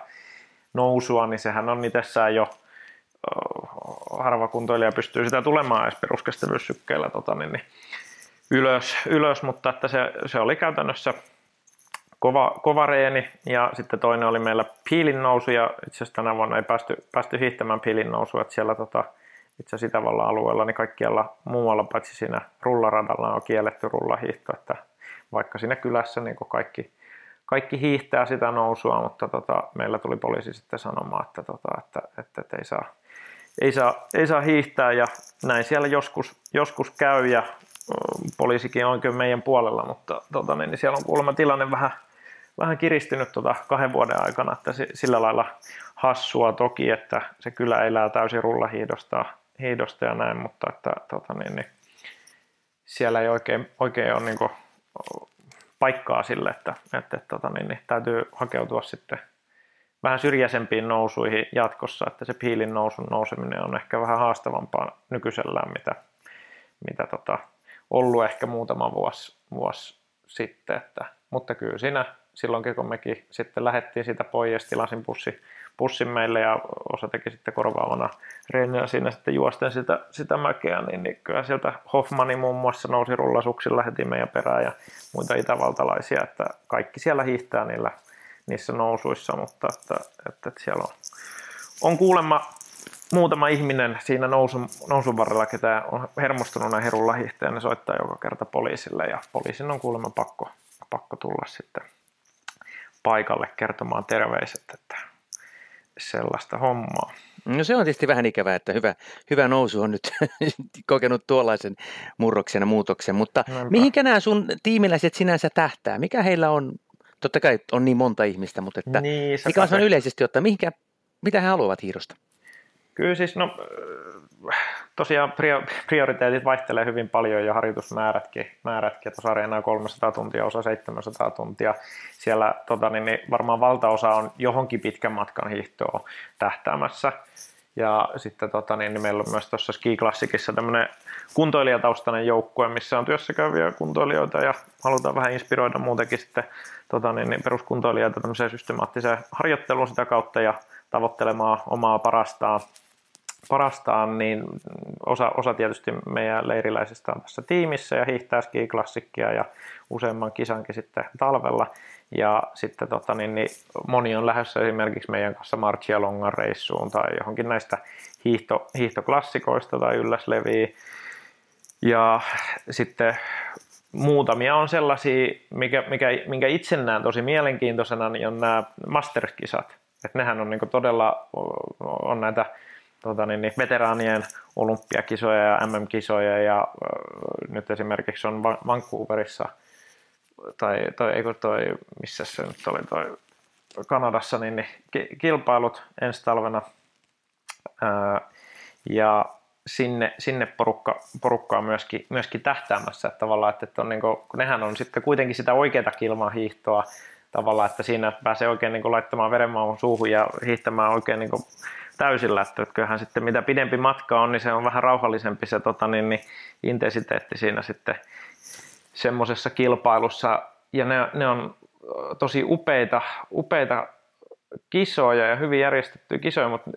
[0.73, 2.49] nousua, niin sehän on itsessään jo
[4.19, 7.63] harva kuntoilija pystyy sitä tulemaan edes peruskestävyyssykkeellä tota, niin, niin,
[8.51, 11.13] ylös, ylös, mutta että se, se oli käytännössä
[12.21, 13.27] kova, kova reeni.
[13.45, 17.39] Ja sitten toinen oli meillä piilin nousu ja itse asiassa tänä vuonna ei päästy, päästy
[17.39, 19.03] hiihtämään piilin nousu, että siellä tota,
[19.59, 24.75] itse asiassa Itävallan alueella niin kaikkialla muualla paitsi siinä rullaradalla on kielletty rullahiihto, että
[25.31, 26.91] vaikka siinä kylässä niin kaikki,
[27.51, 32.41] kaikki hiihtää sitä nousua, mutta tota, meillä tuli poliisi sitten sanomaan, että, tota, että, että,
[32.41, 32.85] että ei saa
[33.61, 35.05] ei saa, ei saa hiihtää ja
[35.43, 37.43] näin siellä joskus, joskus käy ja
[38.37, 41.91] poliisikin on kyllä meidän puolella, mutta tota, niin, niin siellä on kuulemma tilanne vähän,
[42.57, 45.45] vähän kiristynyt tota kahden vuoden aikana, että sillä lailla
[45.95, 49.25] hassua toki, että se kyllä elää täysin rullahiidosta
[49.59, 51.65] hiidosta ja näin, mutta että tota, niin, niin,
[52.85, 54.51] siellä ei oikein, oikein ole niin kuin,
[55.81, 59.19] paikkaa sille, että, että, tota, niin, niin, täytyy hakeutua sitten
[60.03, 65.95] vähän syrjäisempiin nousuihin jatkossa, että se piilin nousun nouseminen on ehkä vähän haastavampaa nykyisellään, mitä,
[66.89, 67.37] mitä tota,
[67.89, 70.77] ollut ehkä muutama vuosi, vuosi sitten.
[70.77, 75.41] Että, mutta kyllä siinä silloinkin, kun mekin sitten lähdettiin siitä pois, tilasin pussi,
[75.81, 76.59] pussin meille ja
[76.93, 78.09] osa teki sitten korvaavana
[78.49, 83.15] reeniä siinä sitten juosten sitä, sitä mäkeä, niin, niin kyllä sieltä Hoffmani muun muassa nousi
[83.15, 84.71] rullasuksilla heti meidän perään ja
[85.13, 87.91] muita itävaltalaisia, että kaikki siellä hiihtää niillä
[88.47, 89.95] niissä nousuissa, mutta että,
[90.29, 90.93] että, että siellä on,
[91.81, 92.41] on kuulemma
[93.13, 98.45] muutama ihminen siinä nousun, nousun varrella, ketä on hermostunut näihin rullahiihteen, ne soittaa joka kerta
[98.45, 100.49] poliisille ja poliisin on kuulemma pakko,
[100.89, 101.83] pakko tulla sitten
[103.03, 105.10] paikalle kertomaan terveiset, että
[105.99, 107.13] sellaista hommaa.
[107.45, 108.95] No se on tietysti vähän ikävää, että hyvä,
[109.29, 110.11] hyvä nousu on nyt
[110.87, 111.75] kokenut tuollaisen
[112.17, 113.69] murroksen ja muutoksen, mutta Näinpä.
[113.69, 115.99] mihinkä nämä sun tiimiläiset sinänsä tähtää?
[115.99, 116.71] Mikä heillä on
[117.19, 120.71] totta kai on niin monta ihmistä, mutta että niin, mikä on yleisesti ottaen, mihinkä,
[121.21, 122.15] mitä he haluavat hiirosta?
[123.01, 123.57] Kyllä siis, no
[124.95, 125.33] tosiaan
[125.87, 128.51] prioriteetit vaihtelee hyvin paljon ja harjoitusmäärätkin.
[128.63, 131.75] Määrätkin, tuossa areenaa 300 tuntia, osa 700 tuntia.
[132.11, 136.09] Siellä tota, niin, niin varmaan valtaosa on johonkin pitkän matkan hiihtoa
[136.39, 137.11] tähtäämässä.
[137.75, 140.89] Ja sitten tota, niin, niin meillä on myös tuossa Ski Classicissa tämmöinen
[141.33, 146.43] kuntoilijataustainen joukkue, missä on työssä käyviä kuntoilijoita ja halutaan vähän inspiroida muutenkin sitten
[146.87, 150.53] tota, niin, niin peruskuntoilijoita tämmöiseen systemaattiseen harjoitteluun sitä kautta ja
[150.89, 152.59] tavoittelemaan omaa parastaan
[153.49, 154.43] parastaan, niin
[155.05, 159.45] osa, osa tietysti meidän leiriläisistä on tässä tiimissä ja hiihtää skiklassikkia ja
[159.89, 161.67] useamman kisankin sitten talvella.
[162.17, 163.49] Ja sitten tota, niin, niin
[163.87, 167.77] moni on lähdössä esimerkiksi meidän kanssa Marchia Longan reissuun tai johonkin näistä
[168.25, 170.67] hiihto, hiihtoklassikoista tai ylläsleviä.
[171.81, 172.19] Ja
[172.69, 173.17] sitten
[173.91, 179.75] muutamia on sellaisia, mikä, mikä, minkä itse näen tosi mielenkiintoisena, niin on nämä Masters-kisat.
[180.05, 181.27] Että nehän on niin todella
[182.01, 182.45] on näitä
[183.01, 184.23] tota niin, niin, veteraanien
[184.55, 189.49] olympiakisoja ja MM-kisoja ja äh, nyt esimerkiksi on Vancouverissa
[190.57, 191.59] tai, tai eikö toi,
[192.01, 193.17] missä se nyt oli toi
[193.87, 194.67] Kanadassa, niin, niin
[195.17, 196.61] kilpailut ensi talvena.
[197.81, 198.21] Ää,
[198.89, 199.25] ja
[199.67, 204.17] sinne, sinne porukka, porukka on myöskin, myöskin tähtäämässä, että tavallaan, että, että on niin kuin,
[204.35, 206.83] nehän on sitten kuitenkin sitä oikeaa kilmahiihtoa
[207.31, 211.43] tavallaan, että siinä pääsee oikein niin kuin laittamaan verenmaun suuhun ja hiihtämään oikein niin kuin
[211.97, 215.87] täysillä, että kyllähän sitten mitä pidempi matka on, niin se on vähän rauhallisempi se tota,
[215.87, 216.21] niin, niin,
[216.63, 217.95] intensiteetti siinä sitten
[218.93, 220.43] semmoisessa kilpailussa.
[220.73, 221.55] Ja ne, ne on
[222.19, 223.01] tosi upeita,
[223.31, 223.87] upeita
[224.69, 226.71] kisoja ja hyvin järjestettyjä kisoja, mutta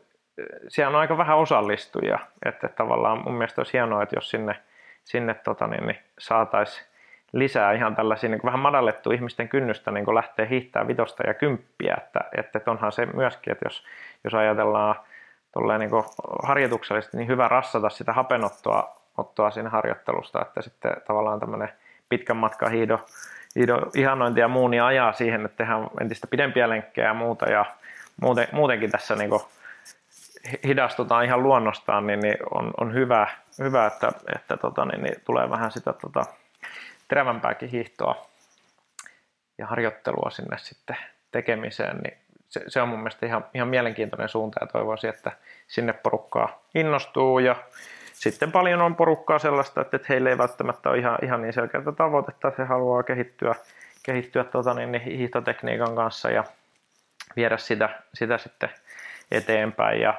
[0.68, 2.18] siellä on aika vähän osallistujia.
[2.44, 4.56] Että tavallaan mun mielestä olisi hienoa, että jos sinne,
[5.04, 6.86] sinne tota, niin, niin saataisiin
[7.32, 12.20] lisää ihan tällaisia niin vähän madallettu ihmisten kynnystä niin lähteä hiihtää vitosta ja kymppiä, että,
[12.38, 13.84] että onhan se myöskin, että jos,
[14.24, 14.96] jos ajatellaan
[15.78, 15.90] niin
[16.42, 21.72] harjoituksellisesti, niin hyvä rassata sitä hapenottoa ottoa siinä harjoittelusta, että sitten tavallaan tämmöinen
[22.08, 23.00] pitkän matkan hiido,
[23.56, 27.50] hiido ihanointi ja muu niin ajaa siihen, että tehdään entistä pidempiä lenkkejä ja muuta.
[27.50, 27.64] Ja
[28.20, 29.30] muuten, muutenkin tässä niin
[30.64, 33.26] hidastutaan ihan luonnostaan, niin, niin on, on hyvä,
[33.58, 36.24] hyvä, että, että tota, niin, niin tulee vähän sitä tota,
[37.08, 38.26] terävämpääkin hiihtoa
[39.58, 40.96] ja harjoittelua sinne sitten
[41.32, 42.18] tekemiseen, niin
[42.54, 45.32] se, se on mun mielestä ihan, ihan mielenkiintoinen suunta ja toivoisin, että
[45.66, 47.56] sinne porukkaa innostuu ja
[48.12, 52.48] sitten paljon on porukkaa sellaista, että heille ei välttämättä ole ihan, ihan niin selkeää tavoitetta,
[52.48, 53.54] että he haluaa kehittyä,
[54.02, 56.44] kehittyä niin, niin, hiihtotekniikan kanssa ja
[57.36, 58.70] viedä sitä, sitä sitten
[59.30, 60.14] eteenpäin ja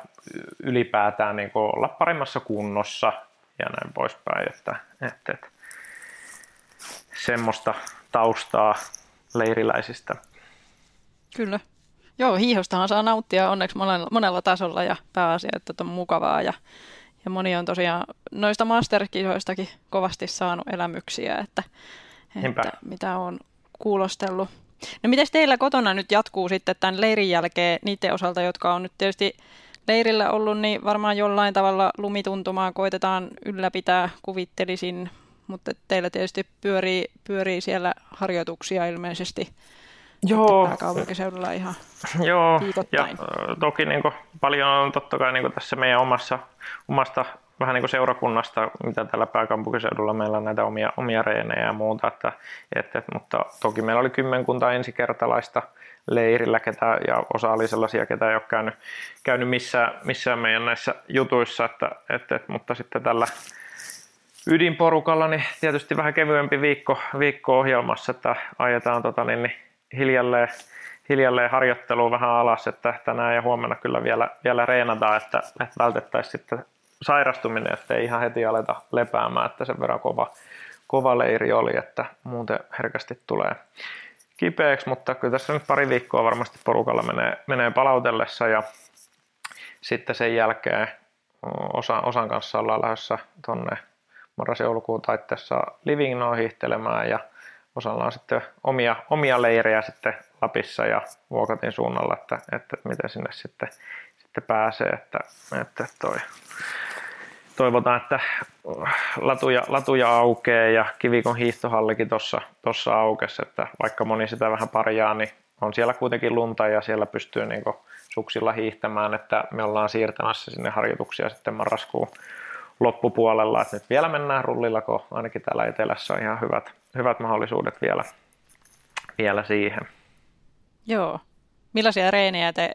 [0.63, 3.13] ylipäätään niin olla paremmassa kunnossa
[3.59, 4.49] ja näin poispäin.
[4.53, 5.47] Että, että, että
[7.25, 7.73] semmoista
[8.11, 8.75] taustaa
[9.33, 10.15] leiriläisistä.
[11.35, 11.59] Kyllä.
[12.17, 16.53] Joo, hiihostahan saa nauttia onneksi monella, monella tasolla ja pääasia, että on mukavaa ja,
[17.25, 21.63] ja moni on tosiaan noista masterkisoistakin kovasti saanut elämyksiä, että,
[22.43, 23.39] että mitä on
[23.79, 24.49] kuulostellut.
[25.03, 28.91] No miten teillä kotona nyt jatkuu sitten tämän leirin jälkeen niiden osalta, jotka on nyt
[28.97, 29.37] tietysti
[29.87, 35.09] leirillä ollut, niin varmaan jollain tavalla lumituntumaa koitetaan ylläpitää, kuvittelisin,
[35.47, 39.49] mutta teillä tietysti pyörii, pyörii siellä harjoituksia ilmeisesti
[40.23, 40.67] Joo.
[40.67, 41.73] pääkaupunkiseudulla ihan
[42.29, 43.07] Joo, ja
[43.59, 46.39] toki niin kuin, paljon on totta kai niin kuin tässä meidän omassa,
[46.87, 47.25] omasta
[47.59, 52.07] vähän niin kuin seurakunnasta, mitä täällä pääkaupunkiseudulla meillä on näitä omia, omia reenejä ja muuta,
[52.07, 52.31] että,
[52.75, 55.61] että, mutta toki meillä oli kymmenkunta ensikertalaista
[56.07, 58.75] leirillä, ketä, ja osa oli sellaisia, ketä ei ole käynyt,
[59.23, 63.27] käynyt missään, missään meidän näissä jutuissa, että, että, mutta sitten tällä
[64.47, 69.64] ydinporukalla niin tietysti vähän kevyempi viikko, viikko ohjelmassa, että ajetaan tota, niin, niin
[69.97, 70.47] hiljalleen,
[71.09, 76.31] hiljalleen harjoittelua vähän alas, että tänään ja huomenna kyllä vielä, vielä reenataan, että, että vältettäisiin
[76.31, 76.65] sitten
[77.01, 80.31] sairastuminen, että ei ihan heti aleta lepäämään, että sen verran kova,
[80.87, 83.51] kova leiri oli, että muuten herkästi tulee
[84.37, 88.63] kipeäksi, mutta kyllä tässä nyt pari viikkoa varmasti porukalla menee, menee palautellessa ja
[89.81, 90.87] sitten sen jälkeen
[91.73, 93.77] osa, osan kanssa ollaan lähdössä tuonne
[94.35, 97.19] marras-joulukuun taitteessa Livingnoon hiihtelemään ja
[97.75, 103.31] osalla on sitten omia, omia leirejä sitten Lapissa ja Vuokatin suunnalla, että, että miten sinne
[103.31, 103.69] sitten,
[104.17, 105.19] sitten pääsee, että,
[105.61, 106.17] että toi,
[107.57, 108.19] toivotaan, että
[109.21, 112.09] latuja, latuja aukeaa ja kivikon hiihtohallikin
[112.63, 115.29] tuossa aukesi, että vaikka moni sitä vähän parjaa, niin
[115.61, 117.63] on siellä kuitenkin lunta ja siellä pystyy niin
[118.09, 122.07] suksilla hiihtämään, että me ollaan siirtämässä sinne harjoituksia sitten marraskuun
[122.79, 127.81] loppupuolella, että nyt vielä mennään rullilla, kun ainakin täällä etelässä on ihan hyvät, hyvät mahdollisuudet
[127.81, 128.03] vielä,
[129.17, 129.87] vielä siihen.
[130.87, 131.19] Joo.
[131.73, 132.71] Millaisia reenejä te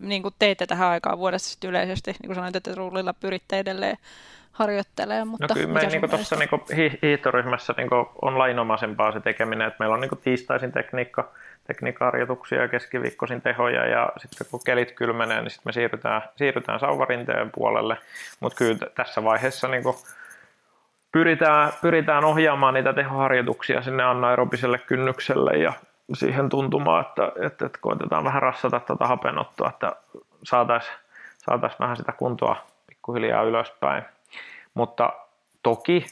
[0.00, 2.10] niin kuin teette tähän aikaan vuodessa yleisesti?
[2.10, 3.96] Niin kuin sanoit, että rullilla pyritte edelleen
[4.52, 5.24] harjoittelee.
[5.24, 7.88] Mutta no kyllä me niin tuossa niin hiihtoryhmässä niin
[8.22, 11.32] on lainomaisempaa se tekeminen, että meillä on niin tiistaisin tekniikka,
[11.66, 17.50] tekniikkaharjoituksia ja keskiviikkoisin tehoja ja sitten kun kelit kylmenee, niin sitten me siirrytään, siirrytään sauvarinteen
[17.54, 17.96] puolelle,
[18.40, 19.84] mutta kyllä tässä vaiheessa niin
[21.16, 25.72] pyritään, pyritään ohjaamaan niitä tehoharjoituksia sinne anaerobiselle kynnykselle ja
[26.14, 29.96] siihen tuntumaan, että, että, että koitetaan vähän rassata tuota hapenottoa, että
[30.42, 30.96] saataisiin
[31.38, 34.02] saatais vähän sitä kuntoa pikkuhiljaa ylöspäin.
[34.74, 35.12] Mutta
[35.62, 36.06] toki,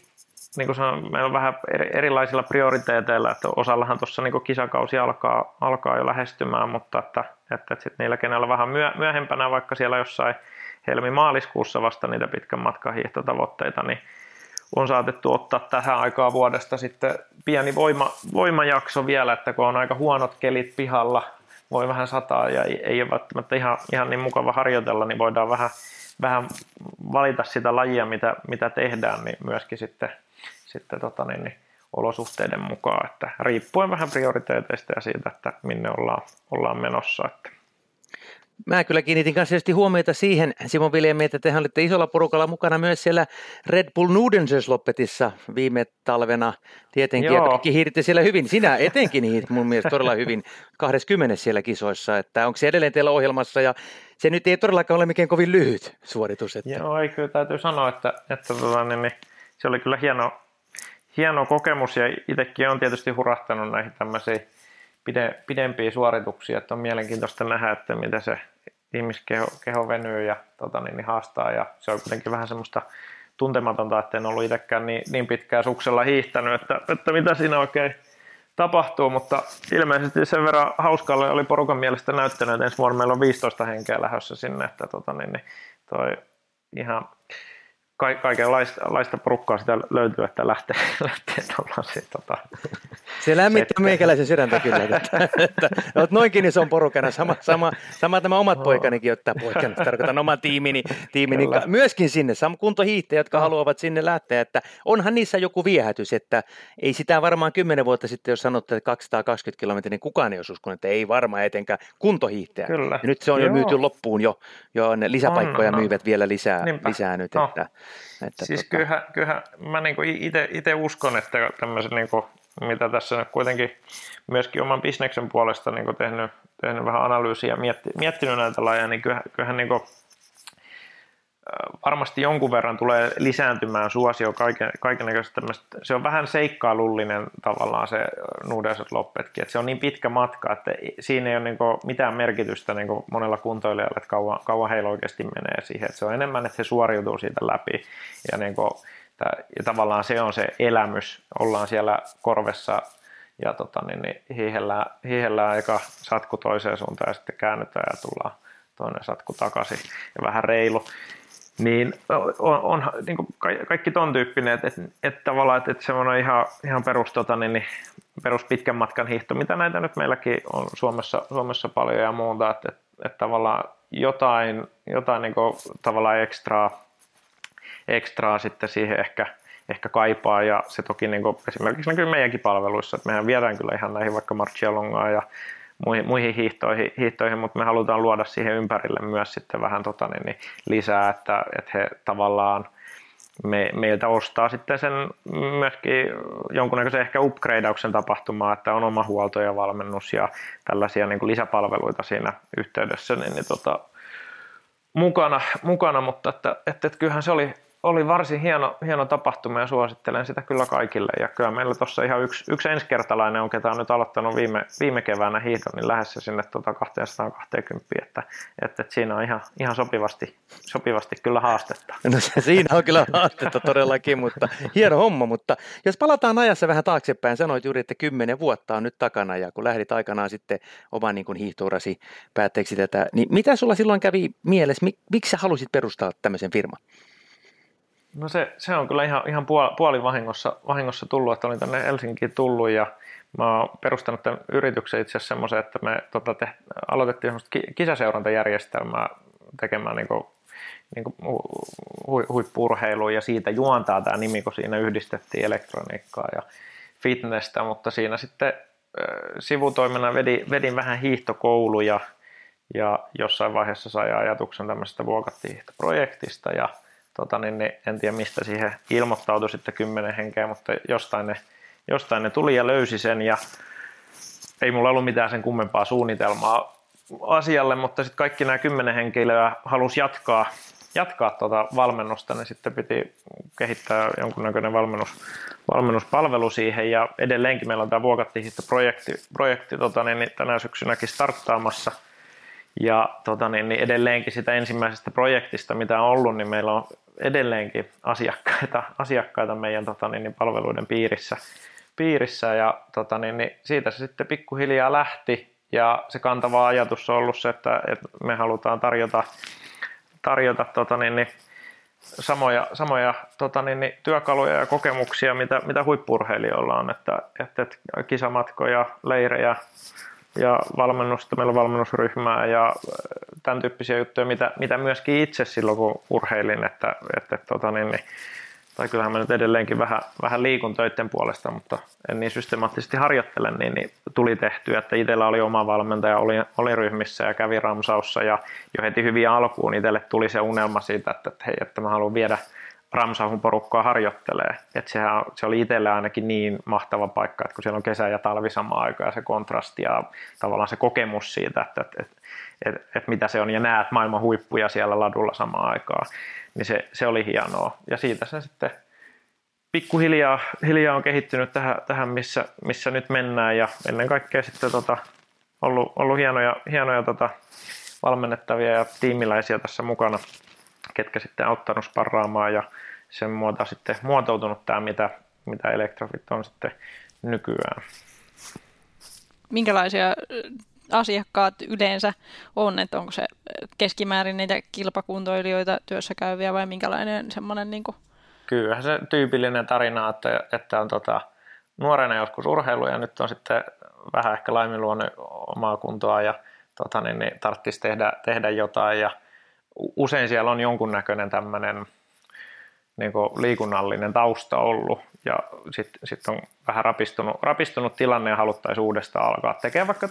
[0.56, 1.54] niin kuin sanon, meillä on vähän
[1.92, 7.96] erilaisilla prioriteeteilla, että osallahan tuossa niin kisakausi alkaa, alkaa jo lähestymään, mutta että, että sitten
[7.98, 10.34] niillä, kenellä vähän myöhempänä, vaikka siellä jossain
[10.86, 13.98] helmi-maaliskuussa vasta niitä pitkän matkan hiihtotavoitteita, niin
[14.76, 19.94] on saatettu ottaa tähän aikaan vuodesta sitten pieni voima, voimajakso vielä, että kun on aika
[19.94, 21.30] huonot kelit pihalla,
[21.70, 25.48] voi vähän sataa ja ei, ei ole välttämättä ihan, ihan niin mukava harjoitella, niin voidaan
[25.48, 25.70] vähän,
[26.22, 26.48] vähän
[27.12, 30.12] valita sitä lajia, mitä, mitä tehdään, niin myöskin sitten,
[30.66, 31.54] sitten tota niin, niin
[31.96, 37.24] olosuhteiden mukaan, että riippuen vähän prioriteeteista ja siitä, että minne ollaan, ollaan menossa.
[37.26, 37.63] Että.
[38.66, 43.02] Mä kyllä kiinnitin kanssa huomiota siihen, Simon Viljami, että tehän olitte isolla porukalla mukana myös
[43.02, 43.26] siellä
[43.66, 46.52] Red Bull Nudenses-loppetissa viime talvena.
[46.92, 47.38] Tietenkin, Joo.
[47.38, 48.48] että kaikki hiiritte siellä hyvin.
[48.48, 50.42] Sinä etenkin hiirit mun mielestä todella hyvin
[50.78, 52.18] 20 siellä kisoissa.
[52.18, 53.74] Että onko se edelleen teillä ohjelmassa ja
[54.18, 56.56] se nyt ei todellakaan ole mikään kovin lyhyt suoritus.
[56.56, 56.70] Että...
[56.70, 59.12] Joo, ei kyllä täytyy sanoa, että, että tota, niin, niin,
[59.58, 60.32] se oli kyllä hieno,
[61.16, 64.40] hieno kokemus ja itsekin on tietysti hurahtanut näihin tämmöisiin
[65.04, 68.38] pide, pidempiä suorituksia, että on mielenkiintoista nähdä, että miten se
[68.94, 71.52] ihmiskeho keho venyy ja tota, niin, niin haastaa.
[71.52, 72.82] Ja se on kuitenkin vähän semmoista
[73.36, 77.94] tuntematonta, että en ollut itsekään niin, niin pitkään suksella hiihtänyt, että, että mitä siinä oikein
[78.56, 83.20] tapahtuu, mutta ilmeisesti sen verran hauskalle oli porukan mielestä näyttänyt, että ensi vuonna meillä on
[83.20, 85.44] 15 henkeä lähdössä sinne, että tota, niin, niin,
[85.90, 86.16] toi
[86.76, 87.08] ihan
[87.96, 92.04] ka- kaikenlaista porukkaa sitä löytyy, että lähtee, lähtee tuollaisiin.
[92.12, 92.36] Tota,
[93.20, 94.98] se lämmittää meikäläisen sydäntä kyllä, että,
[95.44, 97.10] että, että noinkin ison porukana.
[97.10, 102.56] Sama, sama, sama tämä omat poikanikin ottaa poikana, tarkoitan oma tiimini, tiimini myöskin sinne, sama
[102.56, 106.42] kuntohiihtäjät, jotka haluavat sinne lähteä, että onhan niissä joku viehätys, että
[106.82, 110.52] ei sitä varmaan kymmenen vuotta sitten, jos sanotte, että 220 kilometriä, niin kukaan ei olisi
[110.52, 112.66] uskonut, että ei varmaan etenkään kuntohiihtäjä.
[112.66, 112.94] Kyllä.
[113.02, 113.46] Ja nyt se on Joo.
[113.46, 114.38] jo myyty loppuun jo,
[114.74, 117.34] jo ne lisäpaikkoja on, myyvät vielä lisää, lisää nyt.
[117.34, 117.44] No.
[117.44, 117.66] Että,
[118.26, 118.70] että siis tota...
[118.70, 120.02] kyllähän, kyllähän mä niinku
[120.50, 122.26] itse uskon, että tämmöisen niinku,
[122.60, 123.76] mitä tässä nyt kuitenkin
[124.26, 129.02] myöskin oman bisneksen puolesta niinku tehnyt, tehnyt vähän analyysiä ja mietti, miettinyt näitä lajeja, niin
[129.02, 129.86] kyllähän, kyllähän niinku,
[131.84, 134.70] varmasti jonkun verran tulee lisääntymään suosio kaiken,
[135.34, 138.04] tämmöistä, se on vähän seikkailullinen tavallaan se
[138.48, 142.74] nuudelliset loppetkin, että se on niin pitkä matka, että siinä ei ole niin mitään merkitystä
[142.74, 146.56] niin monella kuntoilijalle, että kauan, kauan heillä oikeasti menee siihen, että se on enemmän, että
[146.58, 147.84] he suoriutuu siitä läpi
[148.32, 148.70] ja, niin kuin,
[149.58, 152.82] ja tavallaan se on se elämys, ollaan siellä korvessa
[153.44, 158.36] ja tota, niin, niin hiihellään, hiihellään aika satku toiseen suuntaan ja sitten käännytään ja tullaan
[158.76, 159.78] toinen satku takaisin.
[160.18, 160.84] Ja vähän reilu
[161.58, 161.94] niin
[162.38, 163.28] on, on niin kuin
[163.68, 164.68] kaikki ton tyyppinen, että,
[165.02, 167.64] että, tavallaan että, että semmoinen ihan, ihan perus, tota, niin, niin,
[168.22, 172.68] perus pitkän matkan hiihto, mitä näitä nyt meilläkin on Suomessa, Suomessa paljon ja muuta, että,
[172.68, 176.84] että, että tavallaan jotain, jotain niin kuin, tavallaan ekstraa,
[177.88, 179.26] ekstraa sitten siihen ehkä,
[179.68, 183.74] ehkä kaipaa ja se toki niin kuin, esimerkiksi näkyy meidänkin palveluissa, että mehän viedään kyllä
[183.74, 185.22] ihan näihin vaikka Marcialongaan ja
[185.86, 190.22] muihin, muihin hiihtoihin, hiihtoihin, mutta me halutaan luoda siihen ympärille myös sitten vähän tota, niin,
[190.24, 190.36] niin
[190.68, 192.68] lisää, että, että he tavallaan
[193.44, 194.92] me, meiltä ostaa sitten sen
[195.58, 196.06] myöskin
[196.50, 200.28] jonkunnäköisen ehkä upgradeauksen tapahtumaa, että on oma huolto ja valmennus ja
[200.64, 203.78] tällaisia niin kuin lisäpalveluita siinä yhteydessä niin, niin tota,
[204.92, 209.66] mukana, mukana, mutta että, että, että kyllähän se oli, oli varsin hieno, hieno tapahtuma ja
[209.66, 211.12] suosittelen sitä kyllä kaikille.
[211.20, 215.02] Ja kyllä meillä tuossa ihan yksi, yksi ensikertalainen on, ketä on nyt aloittanut viime, viime
[215.02, 218.22] keväänä hiihdon, niin lähdössä sinne tuota 220, että,
[218.62, 221.94] että, että siinä on ihan, ihan sopivasti, sopivasti kyllä haastetta.
[222.12, 225.26] No se, siinä on kyllä haastetta todellakin, mutta hieno homma.
[225.26, 229.52] Mutta jos palataan ajassa vähän taaksepäin, sanoit juuri, että kymmenen vuotta on nyt takana ja
[229.52, 230.58] kun lähdit aikanaan sitten
[230.92, 231.98] oman niin hiihtourasi
[232.34, 236.78] päätteeksi tätä, niin mitä sulla silloin kävi mielessä, miksi sä halusit perustaa tämmöisen firman?
[238.14, 239.46] No se, se on kyllä ihan, ihan
[239.76, 242.86] puoli, vahingossa, vahingossa tullut, että olin tänne Helsinkiin tullut ja
[243.38, 246.48] mä oon perustanut tämän yrityksen itse asiassa semmoisen, että me tota, te,
[246.88, 249.08] aloitettiin semmoista kisaseurantajärjestelmää
[249.60, 250.24] tekemään niin kuin,
[250.96, 251.14] niin kuin
[252.06, 256.42] hu, huippurheilua ja siitä juontaa tämä nimi, kun siinä yhdistettiin elektroniikkaa ja
[257.00, 258.52] fitnessä, mutta siinä sitten
[259.38, 262.00] sivutoimena vedin, vedin vähän hiihtokouluja
[262.74, 266.68] ja jossain vaiheessa sai ajatuksen tämmöisestä vuokattihiihtoprojektista ja
[267.14, 271.34] tota, niin, niin, en tiedä mistä siihen ilmoittautui sitten kymmenen henkeä, mutta jostain ne,
[271.88, 273.36] jostain ne tuli ja löysi sen ja
[274.62, 276.74] ei mulla ollut mitään sen kummempaa suunnitelmaa
[277.26, 280.46] asialle, mutta sitten kaikki nämä kymmenen henkilöä halusi jatkaa,
[280.94, 283.14] jatkaa tuota valmennusta, niin sitten piti
[283.58, 285.08] kehittää jonkunnäköinen valmennus,
[285.74, 291.92] valmennuspalvelu siihen ja edelleenkin meillä on tämä Vuokattihiihto-projekti projekti, tota, niin, niin tänä syksynäkin starttaamassa.
[292.80, 296.84] Ja tota, niin, niin edelleenkin sitä ensimmäisestä projektista, mitä on ollut, niin meillä on
[297.18, 301.36] edelleenkin asiakkaita, asiakkaita meidän tota, niin, niin palveluiden piirissä,
[301.96, 307.16] piirissä ja tota, niin, niin siitä se sitten pikkuhiljaa lähti ja se kantava ajatus on
[307.16, 309.22] ollut se, että, että me halutaan tarjota,
[310.22, 311.28] tarjota tota, niin, niin,
[312.00, 317.76] samoja, samoja tota, niin, niin, työkaluja ja kokemuksia, mitä, mitä huippurheilijoilla on, että, että, että
[318.06, 319.56] kisamatkoja, leirejä
[320.38, 322.74] ja valmennusta, meillä on valmennusryhmää ja
[323.42, 328.04] tämän tyyppisiä juttuja, mitä, mitä myöskin itse silloin kun urheilin, että, että tota, niin, niin,
[328.76, 331.78] tai kyllähän mä nyt edelleenkin vähän, vähän liikun töiden puolesta, mutta
[332.08, 336.76] en niin systemaattisesti harjoittele, niin, niin tuli tehtyä, että itsellä oli oma valmentaja, oli, oli
[336.76, 338.38] ryhmissä ja kävi Ramsaussa ja
[338.78, 342.14] jo heti hyvin alkuun itselle tuli se unelma siitä, että, että hei, että mä haluan
[342.14, 342.38] viedä
[342.94, 344.56] Ramsauhun porukkaa harjoittelee.
[344.74, 348.18] Että sehän, se oli itselle ainakin niin mahtava paikka, että kun siellä on kesä ja
[348.18, 350.02] talvi samaan aikaan se kontrasti ja
[350.40, 352.16] tavallaan se kokemus siitä, että, että, että,
[352.64, 356.06] että, että mitä se on ja näet maailman huippuja siellä ladulla samaan aikaan,
[356.54, 357.76] niin se, se oli hienoa.
[357.90, 358.70] Ja siitä se sitten
[359.72, 364.96] pikkuhiljaa hiljaa on kehittynyt tähän, tähän missä, missä nyt mennään ja ennen kaikkea sitten tota,
[365.62, 367.30] ollut, ollut hienoja, hienoja tota,
[368.02, 370.18] valmennettavia ja tiimiläisiä tässä mukana,
[370.94, 372.62] ketkä sitten auttanut sparraamaan ja
[373.10, 375.10] sen muuta sitten muotoutunut tämä, mitä,
[375.44, 376.74] mitä Electrofit on sitten
[377.22, 377.82] nykyään.
[379.50, 380.14] Minkälaisia
[380.92, 382.12] asiakkaat yleensä
[382.56, 383.26] on, että onko se
[383.78, 387.96] keskimäärin niitä kilpakuntoilijoita työssä käyviä vai minkälainen semmoinen niin kuin...
[388.46, 391.20] Kyllähän se tyypillinen tarina, että, että on tota,
[391.76, 393.64] nuorena joskus urheilu ja nyt on sitten
[394.12, 395.10] vähän ehkä laiminluonut
[395.56, 396.34] omaa kuntoa ja
[396.74, 399.10] tota, niin, niin tarvitsisi tehdä, tehdä jotain ja
[399.76, 401.86] usein siellä on jonkunnäköinen tämmöinen
[402.96, 405.38] niin liikunnallinen tausta ollut ja
[405.70, 410.08] sitten sit on vähän rapistunut, rapistunut tilanne ja haluttaisiin uudestaan alkaa tekemään vaikka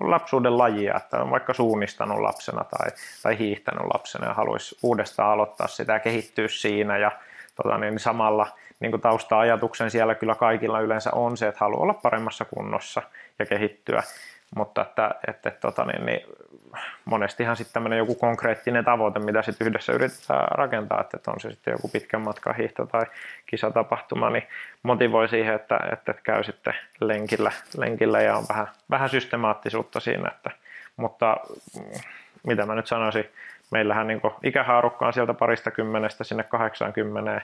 [0.00, 2.90] lapsuuden lajia, että on vaikka suunnistanut lapsena tai,
[3.22, 7.10] tai hiihtänyt lapsena ja haluaisi uudestaan aloittaa sitä ja kehittyä siinä ja
[7.62, 8.46] tota, niin samalla
[8.80, 13.02] niin tausta-ajatuksen siellä kyllä kaikilla yleensä on se, että haluaa olla paremmassa kunnossa
[13.38, 14.02] ja kehittyä,
[14.56, 16.20] mutta että, että, että tota, niin, niin
[17.04, 21.72] monestihan sitten tämmöinen joku konkreettinen tavoite, mitä sitten yhdessä yritetään rakentaa, että on se sitten
[21.72, 23.06] joku pitkän matkan hiihto tai
[23.46, 24.46] kisatapahtuma, niin
[24.82, 30.50] motivoi siihen, että, että käy sitten lenkillä, lenkillä ja on vähän, vähän systemaattisuutta siinä, että,
[30.96, 31.36] mutta
[32.46, 33.24] mitä mä nyt sanoisin,
[33.70, 37.40] meillähän niin ikähaarukka on sieltä parista kymmenestä sinne 80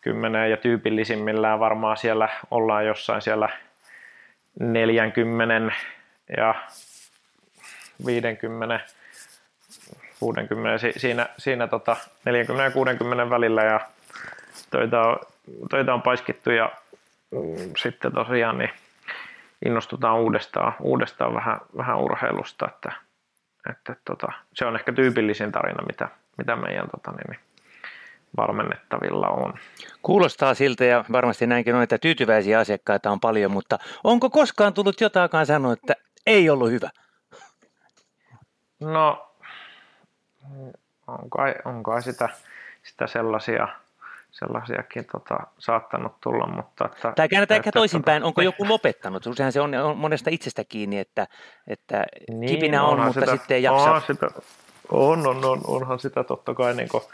[0.00, 3.48] 10 ja tyypillisimmillään varmaan siellä ollaan jossain siellä
[4.60, 5.72] 40
[6.36, 6.54] ja
[8.06, 8.80] 50,
[10.20, 13.80] 60, siinä, siinä tota 40 ja 60 välillä ja
[14.70, 15.18] töitä on,
[15.70, 16.72] töitä on paiskittu ja
[17.30, 18.70] mm, sitten tosiaan niin
[19.64, 22.92] innostutaan uudestaan, uudestaan vähän, vähän urheilusta, että,
[23.70, 26.08] että tota, se on ehkä tyypillisin tarina, mitä,
[26.38, 27.40] mitä meidän tota, niin, niin
[28.36, 29.54] valmennettavilla on.
[30.02, 35.00] Kuulostaa siltä ja varmasti näinkin on, että tyytyväisiä asiakkaita on paljon, mutta onko koskaan tullut
[35.00, 35.94] jotakin sanoa, että
[36.26, 36.90] ei ollut hyvä?
[38.80, 39.32] No,
[41.06, 42.28] on kai, on kai sitä,
[42.82, 43.68] sitä sellaisia,
[44.30, 46.84] sellaisiakin tota, saattanut tulla, mutta...
[46.84, 49.26] Että, tai käännetään ehkä toisinpäin, onko joku lopettanut?
[49.26, 51.26] Useinhan se on, on monesta itsestä kiinni, että,
[51.66, 53.92] että niin, kipinä on, mutta sitä, sitten ei jaksa.
[53.92, 54.30] On, sitä,
[54.90, 57.04] on, on, on, onhan sitä totta kai niin kuin,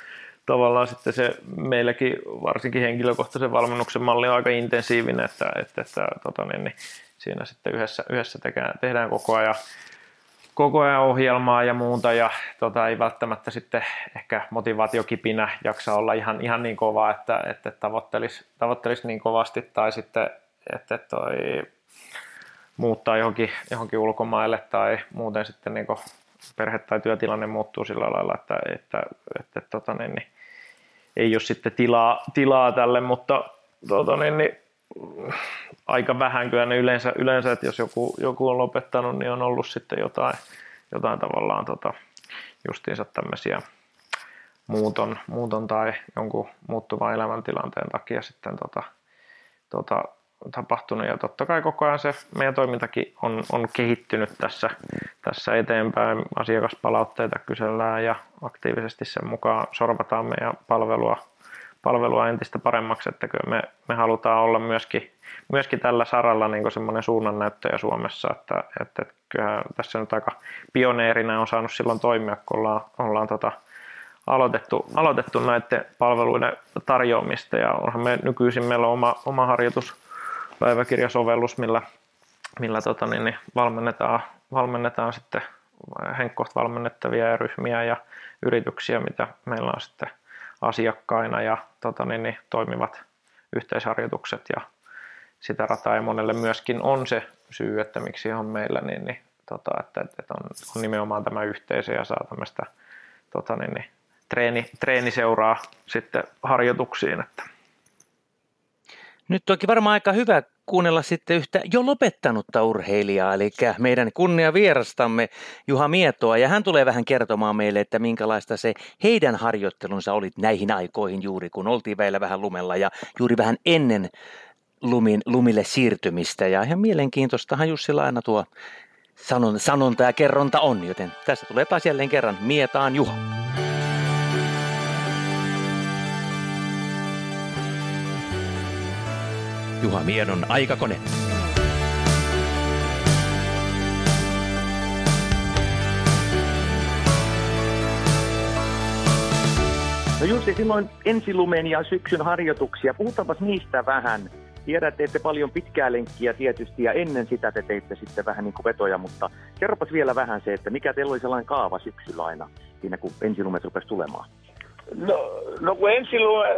[0.46, 6.44] tavallaan sitten se meilläkin varsinkin henkilökohtaisen valmennuksen malli on aika intensiivinen, että, että, että tota,
[6.44, 6.74] niin, niin,
[7.22, 9.54] siinä sitten yhdessä, yhdessä tekään, tehdään koko ajan
[10.54, 13.84] koko ajan ohjelmaa ja muuta ja tota, ei välttämättä sitten
[14.16, 19.92] ehkä motivaatiokipinä jaksa olla ihan, ihan niin kova, että, että tavoittelisi, tavoittelisi niin kovasti tai
[19.92, 20.30] sitten
[20.72, 21.62] että toi
[22.76, 25.86] muuttaa johonkin, johonkin ulkomaille tai muuten sitten niin
[26.56, 29.02] perhe- tai työtilanne muuttuu sillä lailla, että, että,
[29.40, 30.26] että, että tota, niin, niin,
[31.16, 33.44] ei ole sitten tilaa, tilaa tälle, mutta
[33.88, 34.56] tota, niin, niin,
[35.92, 39.66] aika vähän kyllä ne yleensä, yleensä että jos joku, joku on lopettanut, niin on ollut
[39.66, 40.34] sitten jotain,
[40.92, 41.92] jotain tavallaan tota,
[42.68, 43.62] justiinsa tämmöisiä
[44.66, 48.82] muuton, muuton tai jonkun muuttuvan elämäntilanteen takia sitten tota,
[49.70, 50.04] tota,
[50.52, 54.70] tapahtunut ja totta kai koko ajan se meidän toimintakin on, on kehittynyt tässä,
[55.22, 56.22] tässä eteenpäin.
[56.36, 61.16] Asiakaspalautteita kysellään ja aktiivisesti sen mukaan sorvataan meidän palvelua,
[61.82, 65.12] palvelua entistä paremmaksi, että me, me halutaan olla myöskin,
[65.52, 70.32] myöskin tällä saralla niin semmoinen suunnannäyttäjä Suomessa, että, että, että kyllähän tässä nyt aika
[70.72, 73.52] pioneerina on saanut silloin toimia, kun ollaan, ollaan tota,
[74.26, 76.56] aloitettu, aloitettu näiden palveluiden
[76.86, 77.56] tarjoamista.
[77.56, 81.82] Ja onhan me nykyisin meillä on oma, oma harjoituspäiväkirjasovellus, millä,
[82.60, 84.20] millä tota, niin, niin valmennetaan,
[84.52, 85.42] valmennetaan sitten
[86.18, 87.96] henkkoht valmennettavia ryhmiä ja
[88.42, 90.10] yrityksiä, mitä meillä on sitten
[90.62, 93.02] asiakkaina ja tota, niin, niin, toimivat
[93.56, 94.62] yhteisharjoitukset ja
[95.40, 99.70] sitä rataa ja monelle myöskin on se syy, että miksi on meillä, niin, niin tota,
[99.80, 102.62] että, että on, on, nimenomaan tämä yhteisö ja saa tämmöistä
[103.32, 103.84] tota, niin, niin,
[104.28, 107.20] treeni, treeni seuraa sitten harjoituksiin.
[107.20, 107.42] Että.
[109.28, 115.28] Nyt toki varmaan aika hyvä kuunnella sitten yhtä jo lopettanutta urheilijaa, eli meidän kunnia vierastamme
[115.66, 120.72] Juha Mietoa, ja hän tulee vähän kertomaan meille, että minkälaista se heidän harjoittelunsa oli näihin
[120.72, 124.10] aikoihin juuri, kun oltiin vielä vähän lumella ja juuri vähän ennen
[124.82, 126.48] lumin, lumille siirtymistä.
[126.48, 128.44] Ja ihan mielenkiintoistahan Jussilla aina tuo
[129.56, 133.41] sanonta ja kerronta on, joten tässä tulee taas jälleen kerran Mietaan Juha.
[139.82, 140.96] Juha Miedon aikakone.
[150.20, 152.94] No Jussi, silloin ensilumen ja syksyn harjoituksia.
[152.94, 154.30] Puhutaanpas niistä vähän.
[154.64, 158.64] Tiedät, että paljon pitkää lenkkiä tietysti ja ennen sitä te teitte sitten vähän niin kuin
[158.64, 159.30] vetoja, mutta
[159.60, 162.48] kerropas vielä vähän se, että mikä teillä oli sellainen kaava syksyllä aina
[162.80, 164.28] siinä, kun ensilumet rupesi tulemaan?
[164.94, 165.30] No,
[165.60, 166.48] no kun ensilume,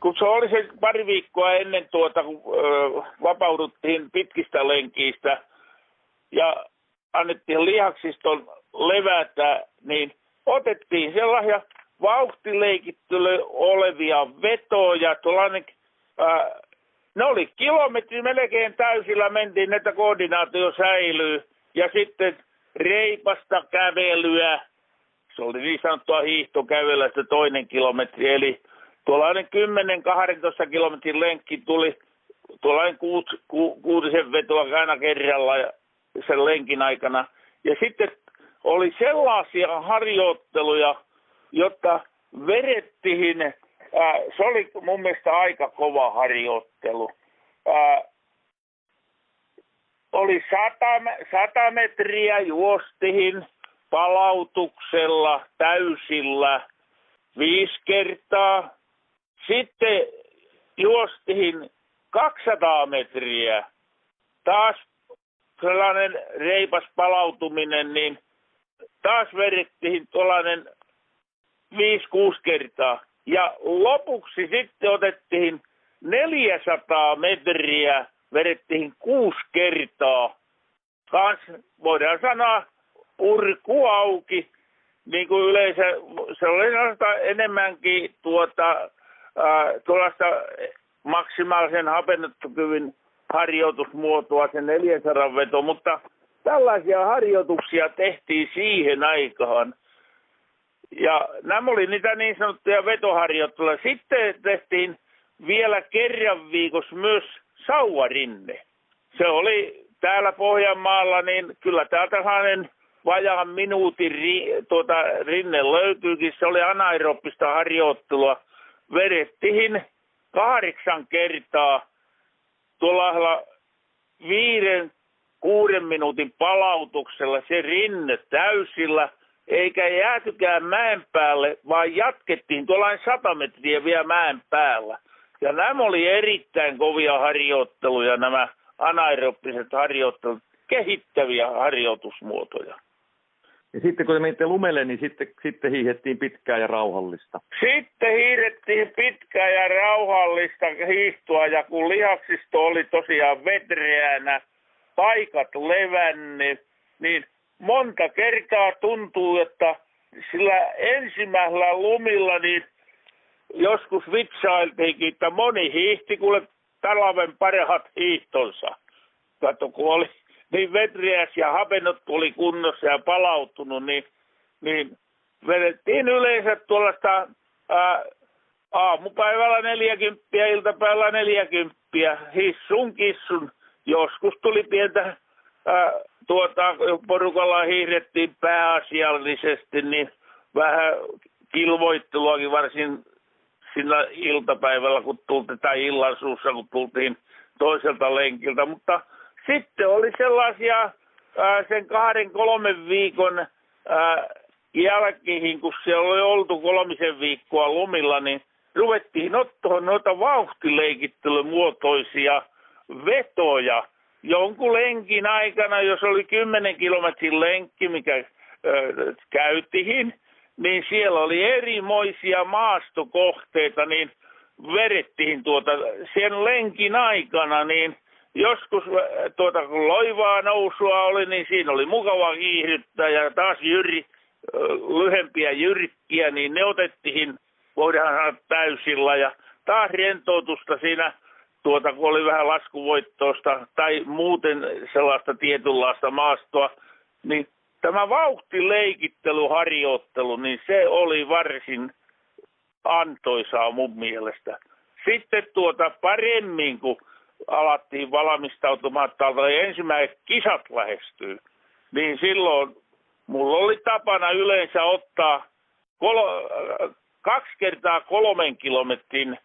[0.00, 5.42] kun se oli se pari viikkoa ennen tuota, kun ö, vapauduttiin pitkistä lenkistä
[6.32, 6.64] ja
[7.12, 10.12] annettiin lihaksiston levätä, niin
[10.46, 11.60] otettiin sellaisia
[12.02, 15.64] vauhtileikittyly olevia vetoja, tuollainen,
[16.18, 16.60] ää,
[17.14, 21.44] ne oli kilometri melkein täysillä mentiin, että koordinaatio säilyy.
[21.74, 22.36] Ja sitten
[22.76, 24.60] reipasta kävelyä,
[25.36, 28.60] se oli niin sanottua hiihtokävelyä se toinen kilometri, eli
[29.08, 29.48] tuollainen
[30.66, 31.98] 10-12 kilometrin lenkki tuli
[32.60, 35.54] tuollainen kuut, ku, kuutisen vetoa aina kerralla
[36.26, 37.24] sen lenkin aikana.
[37.64, 38.12] Ja sitten
[38.64, 40.94] oli sellaisia harjoitteluja,
[41.52, 42.00] jotta
[42.46, 47.10] verettiin, ää, se oli mun mielestä aika kova harjoittelu.
[47.66, 48.02] Ää,
[50.12, 53.46] oli sata, sata metriä juostihin
[53.90, 56.60] palautuksella täysillä
[57.38, 58.77] viisi kertaa.
[59.46, 60.06] Sitten
[60.76, 61.70] juostihin
[62.10, 63.64] 200 metriä.
[64.44, 64.76] Taas
[65.60, 68.18] sellainen reipas palautuminen, niin
[69.02, 70.64] taas verittiin tuollainen
[71.74, 71.78] 5-6
[72.42, 73.00] kertaa.
[73.26, 75.62] Ja lopuksi sitten otettiin
[76.00, 80.36] 400 metriä, vedettiin kuusi kertaa.
[81.10, 81.40] Kans
[81.82, 82.62] voidaan sanoa
[83.18, 84.50] urku auki,
[85.04, 85.82] niin kuin yleensä,
[86.38, 86.66] se oli
[87.22, 88.90] enemmänkin tuota,
[89.84, 90.24] tuollaista
[91.02, 92.94] maksimaalisen hapennottokyvyn
[93.32, 96.00] harjoitusmuotoa, se 400 veto, mutta
[96.44, 99.74] tällaisia harjoituksia tehtiin siihen aikaan.
[101.00, 103.78] Ja nämä oli niitä niin sanottuja vetoharjoitteluja.
[103.82, 104.98] Sitten tehtiin
[105.46, 107.24] vielä kerran viikossa myös
[107.66, 108.60] sauvarinne.
[109.18, 112.70] Se oli täällä Pohjanmaalla, niin kyllä täältä hänen
[113.04, 116.32] vajaan minuutin ri, tuota, rinne löytyykin.
[116.38, 118.40] Se oli anaerobista harjoittelua.
[118.94, 119.82] Vedettiin
[120.34, 121.86] kahdeksan kertaa
[122.78, 123.42] tuolla
[124.28, 124.92] viiden,
[125.40, 129.08] kuuden minuutin palautuksella se rinne täysillä–
[129.48, 134.98] eikä jäätykään mäen päälle, vaan jatkettiin tuollain sata metriä vielä mäen päällä.
[135.40, 142.78] Ja nämä oli erittäin kovia harjoitteluja, nämä anaerobiset harjoittelut, kehittäviä harjoitusmuotoja.
[143.72, 147.40] Ja sitten kun te menitte lumelle, niin sitten, sitten hiihettiin pitkää ja rauhallista.
[147.60, 154.40] Sitten hiihdettiin pitkää ja rauhallista hiihtoa, ja kun lihaksisto oli tosiaan vetreänä,
[154.96, 156.60] paikat levännyt,
[156.98, 157.24] niin
[157.58, 159.76] monta kertaa tuntuu, että
[160.30, 162.64] sillä ensimmäisellä lumilla niin
[163.54, 166.42] joskus vitsailtiinkin, että moni hiihti kuule
[166.80, 168.76] talven parhaat hiihtonsa.
[169.40, 170.10] Kato, kun oli
[170.52, 174.04] niin vetriäs ja hapennot tuli kunnossa ja palautunut, niin,
[174.60, 174.98] niin
[175.46, 177.28] vedettiin yleensä tuollaista
[177.68, 178.04] ää,
[178.72, 181.76] aamupäivällä 40, iltapäivällä 40,
[182.34, 183.50] hissun kissun.
[183.86, 185.16] Joskus tuli pientä
[185.66, 185.92] ää,
[186.26, 186.76] tuota,
[187.06, 190.10] porukalla hiihdettiin pääasiallisesti, niin
[190.54, 190.94] vähän
[191.52, 193.04] kilvoitteluakin varsin
[193.74, 197.16] sillä iltapäivällä, kun tultiin, tai illan suussa, kun tultiin
[197.58, 198.66] toiselta lenkiltä.
[198.66, 199.00] Mutta
[199.52, 200.90] sitten oli sellaisia
[201.38, 203.46] ää, sen kahden, kolmen viikon ää,
[204.74, 208.42] jälkeen, kun siellä oli oltu kolmisen viikkoa lumilla, niin
[208.74, 212.42] ruvettiin ottaa noita vauhtileikittelymuotoisia
[213.06, 213.84] vetoja.
[214.22, 218.24] Jonkun lenkin aikana, jos oli 10 kilometrin lenkki, mikä ö,
[219.30, 220.14] käytiin,
[220.56, 224.10] niin siellä oli erimoisia maastokohteita, niin
[224.74, 225.70] verettiin tuota
[226.14, 227.96] sen lenkin aikana, niin
[228.38, 228.84] joskus
[229.36, 234.04] tuota, kun loivaa nousua oli, niin siinä oli mukava kiihdyttää ja taas jyri,
[235.04, 237.34] lyhempiä jyrkkiä, niin ne otettiin,
[237.76, 239.32] voidaan sanoa täysillä ja
[239.64, 241.12] taas rentoutusta siinä
[241.62, 244.58] tuota, kun oli vähän laskuvoittoista tai muuten
[244.92, 246.70] sellaista tietynlaista maastoa,
[247.24, 247.48] niin
[247.80, 251.92] tämä vauhtileikittelyharjoittelu, niin se oli varsin
[252.84, 254.58] antoisaa mun mielestä.
[255.04, 256.96] Sitten tuota paremmin, kun
[257.46, 259.24] alattiin valmistautumaan, että
[259.62, 261.38] ensimmäiset kisat lähestyy,
[261.92, 262.76] niin silloin
[263.26, 265.46] mulla oli tapana yleensä ottaa
[265.98, 266.48] kol-
[267.22, 269.38] kaksi kertaa kolmen kilometrin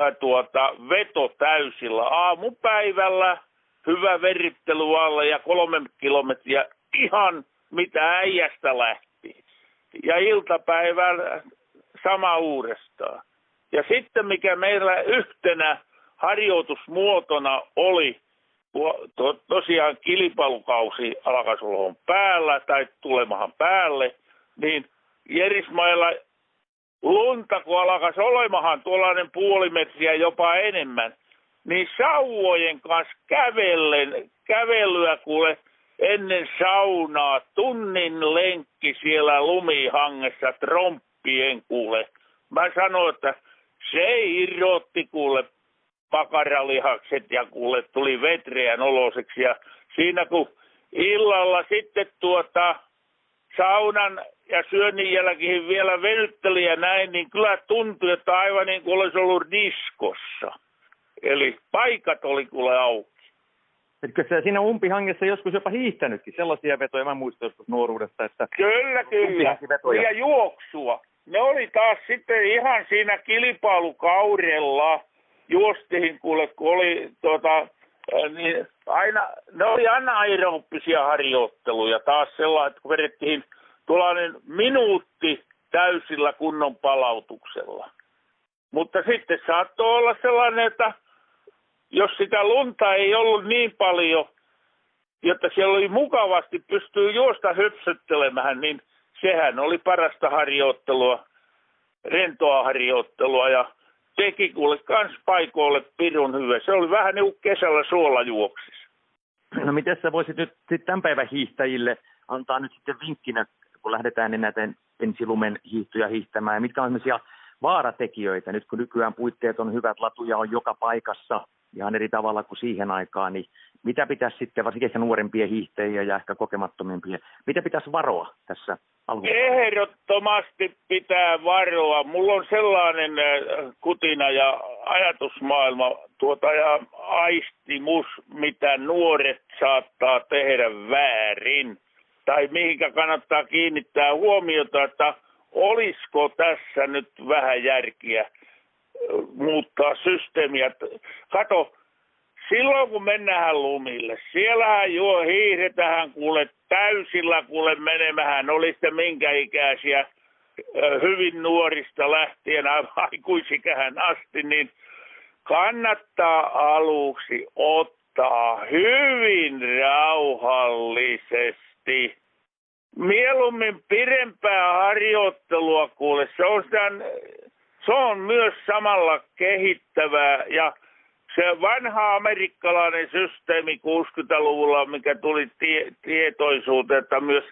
[0.00, 3.38] ää, tuota, veto täysillä aamupäivällä,
[3.86, 9.44] hyvä verittely alla ja kolme kilometriä ihan mitä äijästä lähti.
[10.04, 11.42] Ja iltapäivällä
[12.02, 13.22] sama uudestaan.
[13.72, 15.78] Ja sitten mikä meillä yhtenä
[16.16, 18.20] harjoitusmuotona oli,
[19.16, 21.64] to, tosiaan kilpailukausi alkaisi
[22.06, 24.14] päällä tai tulemahan päälle,
[24.56, 24.86] niin
[25.28, 26.12] Jerismailla
[27.02, 31.14] lunta, kun alkaisi olemahan tuollainen puoli metriä jopa enemmän,
[31.64, 35.58] niin sauvojen kanssa kävellen, kävelyä kuule
[35.98, 42.08] ennen saunaa, tunnin lenkki siellä lumihangessa, tromppien kuule.
[42.50, 43.34] Mä sanoin, että
[43.90, 45.44] se irrotti kuule
[46.10, 49.42] pakaralihakset ja kuule tuli vetreän oloseksi.
[49.42, 49.56] Ja
[49.94, 50.48] siinä kun
[50.92, 52.76] illalla sitten tuota
[53.56, 58.98] saunan ja syönnin jälkeen vielä venytteli ja näin, niin kyllä tuntui, että aivan niin kuin
[58.98, 60.52] olisi ollut diskossa.
[61.22, 63.16] Eli paikat oli kuule auki.
[64.02, 68.48] Etkö se siinä umpihangessa joskus jopa hiihtänytkin sellaisia vetoja, mä muistan joskus nuoruudesta, että...
[68.56, 69.56] Kyllä, kyllä.
[70.02, 71.00] Ja juoksua.
[71.26, 75.00] Ne oli taas sitten ihan siinä kilpailukaudella
[75.48, 77.68] juostiin kuule, kun oli tota,
[78.34, 83.44] niin aina, ne oli anaerooppisia harjoitteluja taas sellainen, että kun vedettiin
[83.86, 87.90] tuollainen minuutti täysillä kunnon palautuksella.
[88.70, 90.92] Mutta sitten saattoi olla sellainen, että
[91.90, 94.28] jos sitä lunta ei ollut niin paljon,
[95.22, 98.82] jotta siellä oli mukavasti pystyy juosta höpsöttelemään, niin
[99.20, 101.24] sehän oli parasta harjoittelua,
[102.04, 103.70] rentoa harjoittelua ja
[104.16, 106.60] teki kuule kans paikoille pirun hyvä.
[106.64, 108.74] Se oli vähän niin kuin kesällä suolajuoksis.
[109.64, 111.98] No miten sä voisit nyt sit tämän päivän hiihtäjille
[112.28, 113.46] antaa nyt sitten vinkkinä,
[113.82, 114.68] kun lähdetään niin näitä
[115.00, 117.20] ensilumen hiihtoja hiihtämään, mitkä on sellaisia
[117.62, 121.46] vaaratekijöitä, nyt kun nykyään puitteet on hyvät, latuja on joka paikassa,
[121.76, 123.44] ihan eri tavalla kuin siihen aikaan, niin
[123.82, 129.32] mitä pitäisi sitten, varsinkin ehkä nuorempien hiihtäjiä ja ehkä kokemattomimpia, mitä pitäisi varoa tässä alkuun?
[129.32, 132.04] Ehdottomasti pitää varoa.
[132.04, 141.78] Mulla on sellainen äh, kutina ja ajatusmaailma tuota, ja aistimus, mitä nuoret saattaa tehdä väärin.
[142.24, 145.14] Tai mihinkä kannattaa kiinnittää huomiota, että
[145.52, 148.30] olisiko tässä nyt vähän järkiä
[149.34, 150.70] muuttaa systeemiä.
[151.32, 151.72] Kato,
[152.48, 160.06] silloin kun mennään lumille, siellähän juo hiihdetään kuule täysillä kuule menemähän, oli sitten minkä ikäisiä
[161.02, 162.64] hyvin nuorista lähtien
[162.96, 164.70] aikuisikähän asti, niin
[165.42, 172.16] kannattaa aluksi ottaa hyvin rauhallisesti.
[172.96, 176.90] Mieluummin pidempää harjoittelua kuule, se on sitä
[177.86, 180.72] se on myös samalla kehittävää ja
[181.34, 187.44] se vanha amerikkalainen systeemi 60-luvulla, mikä tuli tie, tietoisuuteen, että myös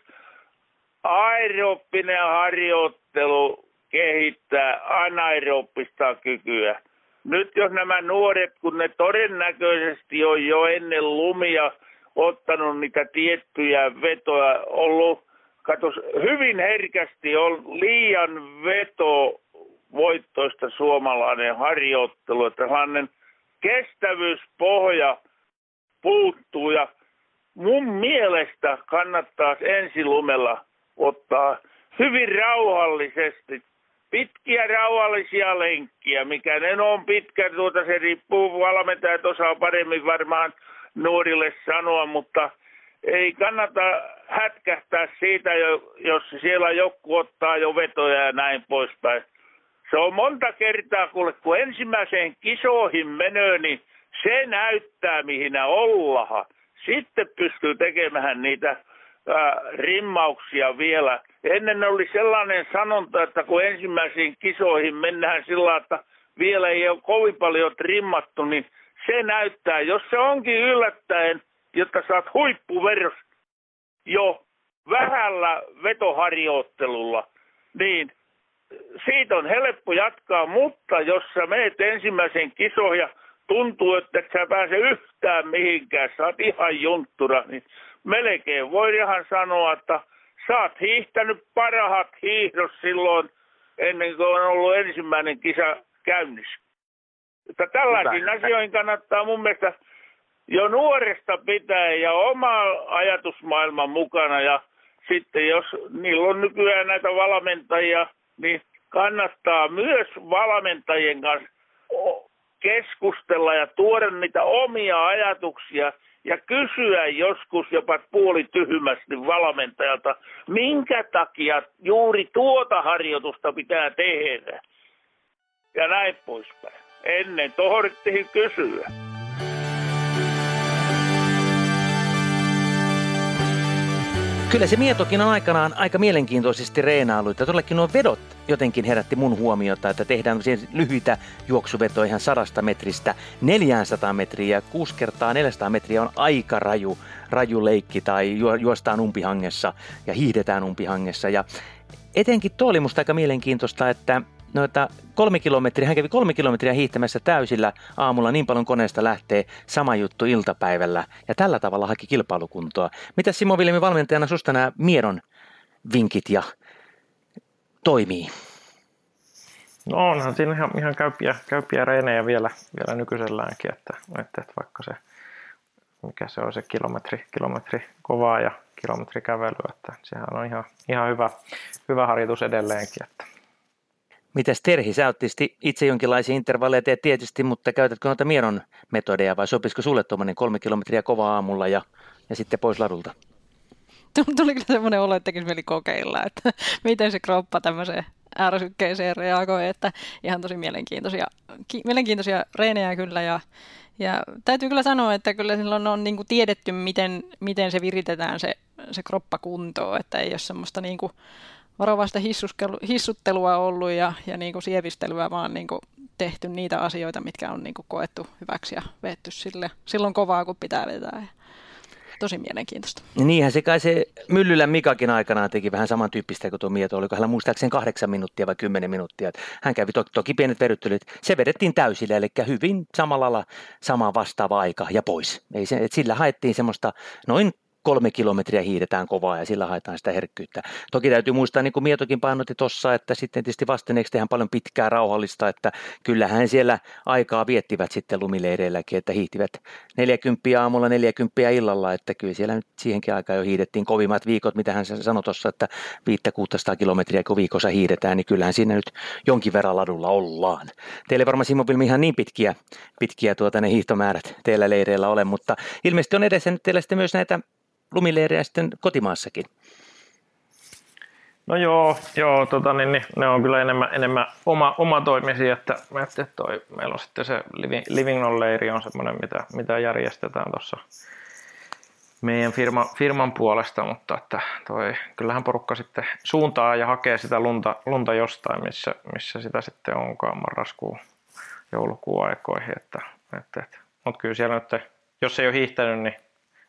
[1.02, 6.80] aerooppinen harjoittelu kehittää anaerooppista kykyä.
[7.24, 11.72] Nyt jos nämä nuoret, kun ne todennäköisesti on jo ennen lumia
[12.16, 15.24] ottanut niitä tiettyjä vetoja, ollut,
[15.62, 19.40] katos, hyvin herkästi on liian veto
[19.94, 23.08] voittoista suomalainen harjoittelu, että sellainen
[23.60, 25.18] kestävyyspohja
[26.02, 26.88] puuttuu ja
[27.54, 30.64] mun mielestä kannattaa ensilumella
[30.96, 31.58] ottaa
[31.98, 33.62] hyvin rauhallisesti
[34.10, 40.52] pitkiä rauhallisia lenkkiä, mikä ne on pitkä, tuota se riippuu, valmentajat osaa paremmin varmaan
[40.94, 42.50] nuorille sanoa, mutta
[43.04, 45.50] ei kannata hätkähtää siitä,
[45.98, 49.22] jos siellä joku ottaa jo vetoja ja näin poispäin.
[49.90, 51.08] Se on monta kertaa,
[51.42, 53.80] kun ensimmäiseen kisoihin menee, niin
[54.22, 56.46] se näyttää, mihin ollaan.
[56.86, 58.76] Sitten pystyy tekemään niitä
[59.28, 61.20] ää, rimmauksia vielä.
[61.44, 66.04] Ennen oli sellainen sanonta, että kun ensimmäisiin kisoihin mennään sillä että
[66.38, 68.66] vielä ei ole kovin paljon trimmattu, niin
[69.06, 71.42] se näyttää, jos se onkin yllättäen,
[71.76, 73.14] jotta saat huippuveros
[74.06, 74.44] jo
[74.90, 77.26] vähällä vetoharjoittelulla,
[77.78, 78.12] niin
[79.04, 83.08] siitä on helppo jatkaa, mutta jos sä meet ensimmäisen kisoon ja
[83.46, 87.64] tuntuu, että et sä pääse yhtään mihinkään, sä oot ihan junttura, niin
[88.04, 90.00] melkein voi ihan sanoa, että
[90.46, 93.30] sä oot hiihtänyt parhaat hiihdos silloin
[93.78, 96.64] ennen kuin on ollut ensimmäinen kisa käynnissä.
[97.50, 99.72] Että tällaisiin asioihin kannattaa mun mielestä
[100.48, 104.60] jo nuoresta pitää ja oma ajatusmaailman mukana ja
[105.08, 108.06] sitten jos niillä on nykyään näitä valmentajia,
[108.36, 111.48] niin kannattaa myös valmentajien kanssa
[112.60, 115.92] keskustella ja tuoda niitä omia ajatuksia
[116.24, 120.16] ja kysyä joskus jopa puoli tyhmästi valmentajalta,
[120.48, 124.60] minkä takia juuri tuota harjoitusta pitää tehdä.
[125.74, 126.74] Ja näin poispäin.
[127.04, 129.13] Ennen tohdittiin kysyä.
[134.50, 137.28] Kyllä se Mietokin on aikanaan aika mielenkiintoisesti reenailu.
[137.28, 138.18] Ja todellakin nuo vedot
[138.48, 140.40] jotenkin herätti mun huomiota, että tehdään
[140.72, 141.18] lyhyitä
[141.48, 144.60] juoksuvetoja ihan 100 metristä 400 metriä.
[144.60, 146.98] 6 kertaa 400 metriä on aika raju,
[147.30, 149.72] raju leikki tai juostaan umpihangessa
[150.06, 151.28] ja hiihdetään umpihangessa.
[151.28, 151.44] Ja
[152.14, 154.22] etenkin tuo oli musta aika mielenkiintoista, että
[154.54, 159.96] noita kolme kilometriä, hän kävi kolme kilometriä hiihtämässä täysillä aamulla, niin paljon koneesta lähtee, sama
[159.96, 162.90] juttu iltapäivällä ja tällä tavalla haki kilpailukuntoa.
[163.16, 165.20] Mitä Simo Vilmi valmentajana susta nämä miedon
[165.92, 166.42] vinkit ja
[167.84, 168.28] toimii?
[169.86, 174.82] No onhan siinä ihan, ihan käypiä, käypiä reenejä vielä, vielä nykyiselläänkin, että, että, että vaikka
[174.82, 174.90] se,
[176.02, 178.50] mikä se on se kilometri, kilometri kovaa ja
[178.80, 181.30] kilometri kävelyä, että sehän on ihan, ihan hyvä,
[181.88, 183.02] hyvä harjoitus edelleenkin.
[183.04, 183.24] Että
[184.34, 185.16] Mitäs Terhi, sä oot
[185.62, 188.60] itse jonkinlaisia intervalleja teet tietysti, mutta käytätkö noita mieron
[188.92, 191.82] metodeja vai sopisiko sulle tuommoinen kolme kilometriä kova aamulla ja,
[192.30, 193.14] ja sitten pois ladulta?
[194.36, 196.50] Tuli kyllä semmoinen olo, että tekisi kokeilla, että
[196.84, 198.06] miten se kroppa tämmöiseen
[198.38, 201.26] ärsykkeeseen reagoi, että ihan tosi mielenkiintoisia,
[201.68, 203.40] ki, mielenkiintoisia reenejä kyllä ja,
[203.98, 208.40] ja täytyy kyllä sanoa, että kyllä silloin on niin kuin tiedetty, miten, miten se viritetään
[208.40, 208.54] se,
[208.90, 211.12] se kroppa kuntoon, että ei ole semmoista niin kuin
[211.78, 212.18] varovaista
[212.88, 215.80] hissuttelua ollut ja, ja niin kuin sievistelyä, vaan niin kuin
[216.18, 220.56] tehty niitä asioita, mitkä on niin kuin koettu hyväksi ja vetty sille, silloin kovaa, kun
[220.60, 221.26] pitää vetää.
[222.18, 223.02] Tosi mielenkiintoista.
[223.18, 227.16] Ja niinhän se kai se Myllylän Mikakin aikanaan teki vähän samantyyppistä kuin tuo Mieto, oliko
[227.16, 229.30] hänellä muistaakseni kahdeksan minuuttia vai kymmenen minuuttia.
[229.62, 233.44] Hän kävi to- toki pienet veryttelyt, se vedettiin täysille, eli hyvin samalla lailla
[233.82, 235.42] sama vastaava aika ja pois.
[235.54, 236.92] Ei se, et sillä haettiin semmoista
[237.26, 237.52] noin
[237.84, 240.62] kolme kilometriä hiidetään kovaa ja sillä haetaan sitä herkkyyttä.
[240.92, 244.88] Toki täytyy muistaa, niin kuin Mietokin painotti tuossa, että sitten tietysti vastineeksi tehdään paljon pitkää
[244.88, 245.72] rauhallista, että
[246.02, 249.50] kyllähän siellä aikaa viettivät sitten lumileireilläkin, että hiihtivät
[249.96, 254.72] 40 aamulla, 40 illalla, että kyllä siellä nyt siihenkin aikaan jo hiidettiin kovimmat viikot, mitä
[254.72, 255.68] hän sanoi tuossa, että
[256.72, 258.90] 500-600 kilometriä kun viikossa hiidetään, niin kyllähän siinä nyt
[259.26, 260.66] jonkin verran ladulla ollaan.
[261.08, 262.54] Teille varmaan Simo Vilmi ihan niin pitkiä,
[263.00, 267.14] pitkiä tuota ne hiihtomäärät teillä leireillä ole, mutta ilmeisesti on edessä nyt teillä sitten myös
[267.14, 267.40] näitä
[267.94, 269.44] lumileirejä sitten kotimaassakin?
[271.46, 275.74] No joo, joo tota, niin, niin, ne on kyllä enemmän, enemmän oma, oma toimisi, että,
[276.02, 280.76] että toi, meillä on sitten se Living, Living leiri on semmoinen, mitä, mitä järjestetään tuossa
[282.24, 287.76] meidän firma, firman puolesta, mutta että toi, kyllähän porukka sitten suuntaa ja hakee sitä lunta,
[287.86, 290.98] lunta jostain, missä, missä sitä sitten onkaan marraskuun,
[291.72, 292.98] joulukuun aikoihin, että,
[293.38, 293.78] että, että.
[294.04, 294.82] mutta kyllä siellä nyt,
[295.22, 296.16] jos ei ole hiihtänyt, niin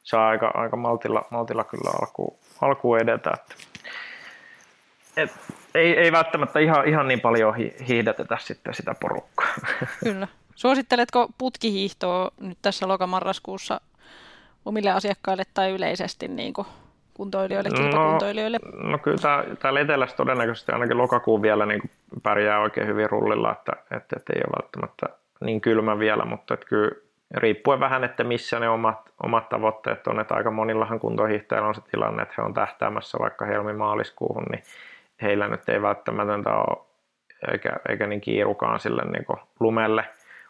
[0.06, 3.32] saa aika, aika maltilla, maltilla kyllä alkuun, alkuun edetä.
[3.34, 3.56] Että,
[5.18, 5.32] et,
[5.76, 9.48] ei, ei välttämättä ihan, ihan niin paljon hi, hiihdetetä sitten sitä porukkaa.
[10.04, 10.28] Kyllä.
[10.56, 13.82] Suositteletko putkihiihtoa nyt tässä lokamarraskuussa
[14.66, 16.68] omille asiakkaille tai yleisesti niin kuin
[17.14, 18.60] kuntoilijoille, kilpakuntoilijoille?
[18.74, 21.82] No, no kyllä tämä, täällä etelässä todennäköisesti ainakin lokakuun vielä niin
[22.24, 25.06] pärjää oikein hyvin rullilla, että, että, että ei ole välttämättä
[25.42, 26.92] niin kylmä vielä, mutta että kyllä
[27.38, 31.82] riippuen vähän, että missä ne omat, omat tavoitteet on, että aika monillahan kuntohiihtäjillä on se
[31.82, 34.64] tilanne, että he on tähtäämässä vaikka helmi-maaliskuuhun, niin
[35.22, 36.86] heillä nyt ei välttämättä ole
[37.52, 39.26] eikä, eikä niin kiirukaan sille niin
[39.60, 40.06] lumelle.